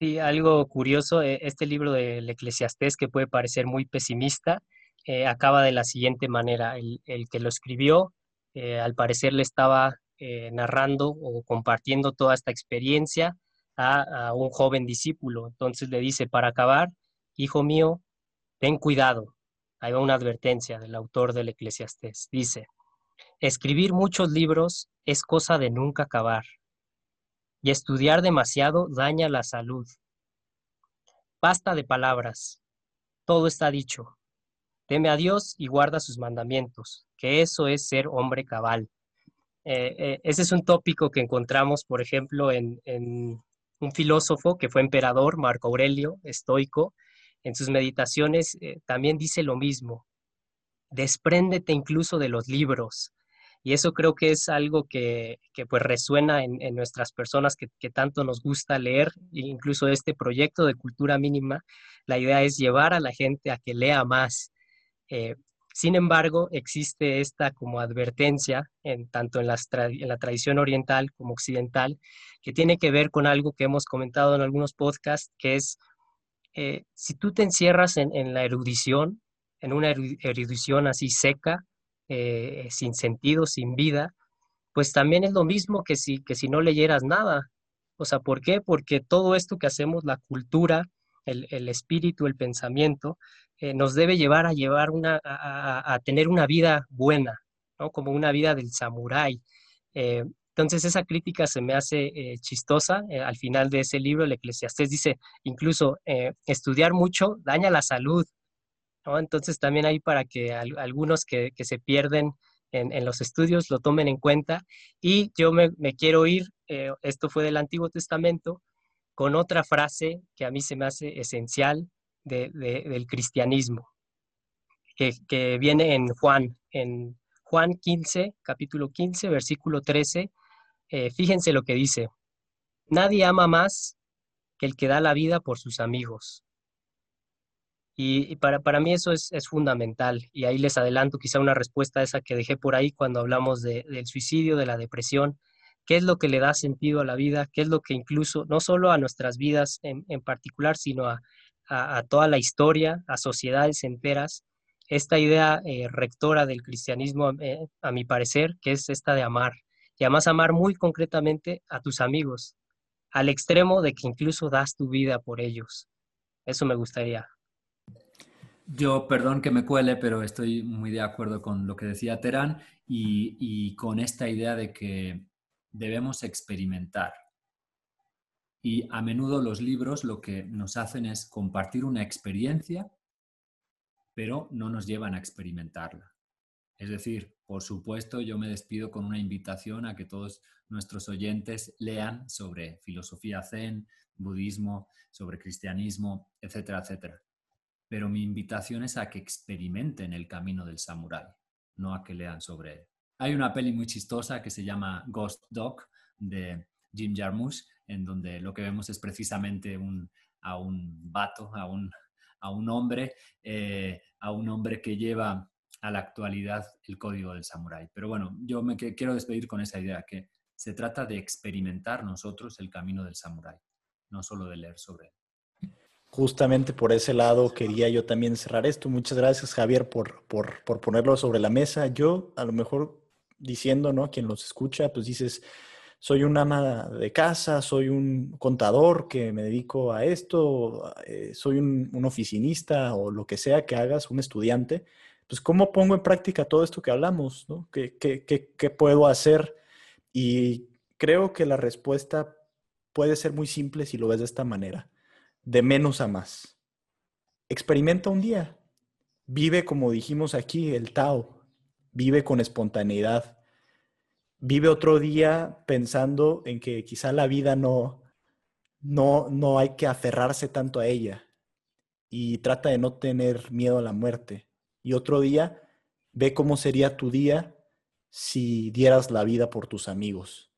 [0.00, 4.62] Sí, algo curioso, eh, este libro del Eclesiastés que puede parecer muy pesimista,
[5.06, 6.76] eh, acaba de la siguiente manera.
[6.76, 7.00] El,
[7.30, 8.12] que lo escribió,
[8.54, 9.98] eh, al parecer le estaba
[10.52, 13.36] narrando o compartiendo toda esta experiencia
[13.76, 15.48] a, a un joven discípulo.
[15.48, 16.90] Entonces le dice, para acabar,
[17.36, 18.00] hijo mío,
[18.58, 19.34] ten cuidado.
[19.80, 22.28] Ahí va una advertencia del autor del Eclesiastés.
[22.30, 22.66] Dice,
[23.40, 26.44] escribir muchos libros es cosa de nunca acabar
[27.60, 29.86] y estudiar demasiado daña la salud.
[31.40, 32.60] Basta de palabras,
[33.24, 34.18] todo está dicho.
[34.86, 38.88] Teme a Dios y guarda sus mandamientos, que eso es ser hombre cabal.
[39.64, 42.80] Eh, eh, ese es un tópico que encontramos, por ejemplo, en,
[43.80, 46.94] un filósofo que fue emperador, Marco Aurelio, estoico.
[47.42, 50.06] En sus meditaciones eh, también dice lo mismo.
[50.90, 53.12] Despréndete incluso de los libros,
[53.64, 55.38] y eso creo que es algo que,
[55.68, 61.18] pues resuena en, nuestras personas que, tanto nos gusta leer, incluso este proyecto de cultura
[61.18, 61.64] mínima,
[62.06, 64.50] la idea es llevar a la gente a que lea más.
[65.74, 71.98] Sin embargo, existe esta como advertencia, en, tanto en, la tradición oriental como occidental,
[72.42, 75.78] que tiene que ver con algo que hemos comentado en algunos podcasts, que es,
[76.54, 79.20] eh, si tú te encierras en, en la erudición,
[79.60, 81.64] en una erudición así seca,
[82.08, 84.14] eh, sin sentido, sin vida,
[84.74, 87.50] pues también es lo mismo que si, que si no leyeras nada.
[87.96, 88.60] O sea, ¿por qué?
[88.60, 90.84] Porque todo esto que hacemos, la cultura,
[91.24, 93.18] el, espíritu, el pensamiento,
[93.58, 97.38] eh, nos debe llevar a, llevar una, a, tener una vida buena,
[97.78, 97.90] ¿no?
[97.90, 99.40] Como una vida del samurái.
[99.94, 103.02] Eh, entonces esa crítica se me hace chistosa.
[103.24, 105.96] al final de ese libro, el Eclesiastés dice, incluso
[106.46, 108.26] estudiar mucho daña la salud,
[109.06, 112.32] entonces también hay para que algunos que, se pierden
[112.70, 114.64] en, los estudios lo tomen en cuenta.
[115.00, 118.62] Y yo me, quiero ir, eh, esto fue del Antiguo Testamento,
[119.22, 121.88] con otra frase que a mí se me hace esencial
[122.24, 123.88] del cristianismo,
[124.96, 130.32] que, viene en Juan, en Juan 15, capítulo 15, versículo 13.
[130.88, 132.08] Eh, fíjense lo que dice,
[132.88, 133.96] nadie ama más
[134.58, 136.42] que el que da la vida por sus amigos.
[137.94, 140.28] Y, para, para, mí eso es, es, fundamental.
[140.32, 143.62] Y ahí les adelanto quizá una respuesta a esa que dejé por ahí cuando hablamos
[143.62, 145.38] de, del suicidio, de la depresión.
[145.86, 147.48] ¿Qué es lo que le da sentido a la vida?
[147.52, 151.20] ¿Qué es lo que incluso, no solo a nuestras vidas en, en particular, sino a,
[151.68, 154.44] a, toda la historia, a sociedades enteras?
[154.88, 159.52] Esta idea eh, rectora del cristianismo, eh, a mi parecer, que es esta de amar.
[159.98, 162.56] Y además amar muy concretamente a tus amigos,
[163.10, 165.88] al extremo de que incluso das tu vida por ellos.
[166.44, 167.28] Eso me gustaría.
[168.66, 172.62] Yo, perdón que me cuele, pero estoy muy de acuerdo con lo que decía Terán
[172.86, 175.24] y, con esta idea de que
[175.72, 177.12] debemos experimentar.
[178.62, 182.92] Y a menudo los libros lo que nos hacen es compartir una experiencia,
[184.14, 186.12] pero no nos llevan a experimentarla.
[186.78, 191.74] Es decir, por supuesto, yo me despido con una invitación a que todos nuestros oyentes
[191.78, 197.22] lean sobre filosofía zen, budismo, sobre cristianismo, etcétera, etcétera
[197.92, 201.26] pero mi invitación es a que experimenten el camino del samurái,
[201.76, 202.86] no a que lean sobre él.
[203.22, 205.86] Hay una peli muy chistosa que se llama Ghost Dog
[206.18, 209.78] de Jim Jarmusch, en donde lo que vemos es precisamente
[210.40, 211.88] a un vato, a un,
[212.40, 215.48] a un hombre, eh, a un hombre que lleva
[215.82, 217.90] a la actualidad el código del samurái.
[217.94, 222.58] Pero bueno, yo me quiero despedir con esa idea, que se trata de experimentar nosotros
[222.58, 223.56] el camino del samurái,
[224.10, 225.12] no solo de leer sobre él
[226.14, 228.90] justamente por ese lado quería yo también cerrar esto.
[228.90, 231.86] Muchas gracias, Javier, por, por, por, ponerlo sobre la mesa.
[231.86, 233.01] Yo, a lo mejor
[233.42, 234.10] diciendo, ¿no?
[234.10, 235.42] Quien los escucha, pues dices,
[235.98, 241.58] soy un ama de casa, soy un contador que me dedico a esto, eh, soy
[241.58, 244.84] un, un, oficinista o lo que sea que hagas, un estudiante.
[245.28, 247.46] Pues, ¿cómo pongo en práctica todo esto que hablamos?
[247.48, 247.68] ¿no?
[247.72, 249.54] ¿Qué, qué, qué, qué puedo hacer?
[250.12, 252.36] Y creo que la respuesta
[252.92, 254.88] puede ser muy simple si lo ves de esta manera
[255.44, 256.58] de menos a más.
[257.48, 258.58] Experimenta un día.
[259.26, 261.41] Vive como dijimos aquí, el Tao.
[261.92, 263.38] Vive con espontaneidad.
[264.38, 268.02] Vive otro día pensando en que quizá la vida no,
[268.80, 271.24] no, no hay que aferrarse tanto a ella.
[272.10, 274.48] Y trata de no tener miedo a la muerte.
[274.82, 275.62] Y otro día,
[276.12, 277.56] ve cómo sería tu día
[278.10, 280.52] si dieras la vida por tus amigos?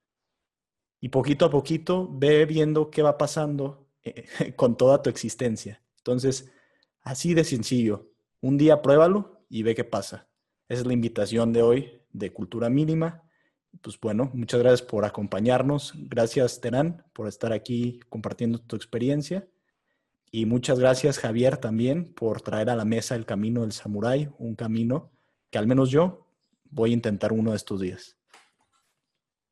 [1.00, 4.26] Y poquito a poquito ve viendo qué va pasando eh,
[4.56, 5.82] con toda tu existencia.
[5.98, 6.50] Entonces,
[7.02, 8.10] así de sencillo.
[8.40, 10.28] Un día pruébalo y ve qué pasa.
[10.68, 13.22] Esa es la invitación de hoy de Cultura Mínima.
[13.82, 15.92] Pues bueno, muchas gracias por acompañarnos.
[15.94, 19.46] Gracias, Terán, por estar aquí compartiendo tu experiencia.
[20.30, 24.54] Y muchas gracias, Javier, también por traer a la mesa el camino del samurái, un
[24.54, 25.12] camino
[25.50, 26.26] que al menos yo
[26.64, 28.16] voy a intentar uno de estos días.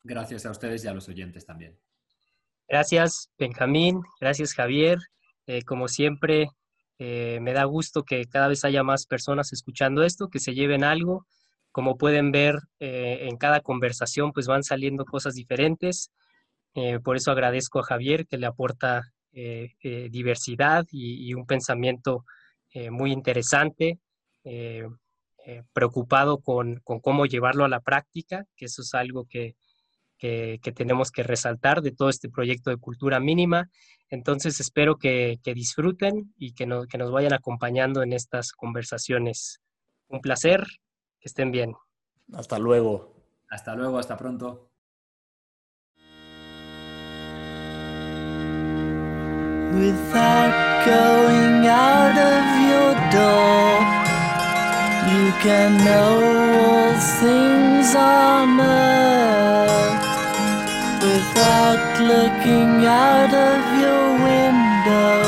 [0.03, 1.79] Gracias a ustedes y a los oyentes también.
[2.69, 4.01] Gracias, Benjamín.
[4.21, 4.99] Gracias, Javier.
[5.47, 6.49] Eh, como siempre,
[6.99, 10.85] eh, me da gusto que cada vez haya más personas escuchando esto, que se lleven
[10.85, 11.27] algo.
[11.71, 16.11] Como pueden ver, eh, en cada conversación pues van saliendo cosas diferentes.
[17.05, 19.03] por eso agradezco a Javier que le aporta
[20.11, 22.25] diversidad y, un pensamiento
[22.91, 23.99] muy interesante,
[25.73, 29.57] preocupado con, cómo llevarlo a la práctica, que eso es algo que,
[30.75, 33.71] tenemos que resaltar de todo este proyecto de cultura mínima.
[34.13, 39.63] Entonces espero que, disfruten y que, que nos vayan acompañando en estas conversaciones.
[40.09, 40.67] Un placer,
[41.19, 41.75] que estén bien.
[42.35, 43.17] Hasta luego.
[43.49, 44.69] Hasta luego, hasta pronto.
[49.73, 53.81] Without going out of your door,
[55.09, 56.21] you can know
[56.67, 60.12] all things on earth.
[61.23, 65.19] Without looking out of your window.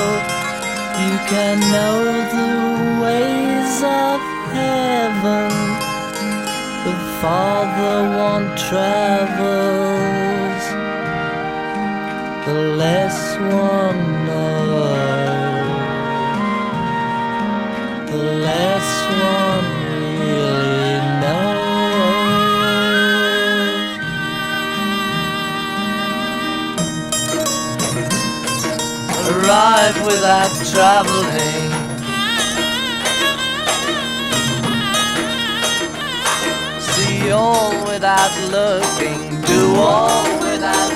[1.05, 2.01] You can know
[2.37, 2.53] the
[3.05, 3.77] ways
[4.07, 4.19] of
[4.59, 5.53] heaven.
[6.87, 7.99] The farther
[8.31, 10.65] one travels,
[12.47, 13.21] the less
[13.71, 14.04] one
[29.85, 31.71] arrive without traveling.
[36.81, 40.94] See all without looking, do all without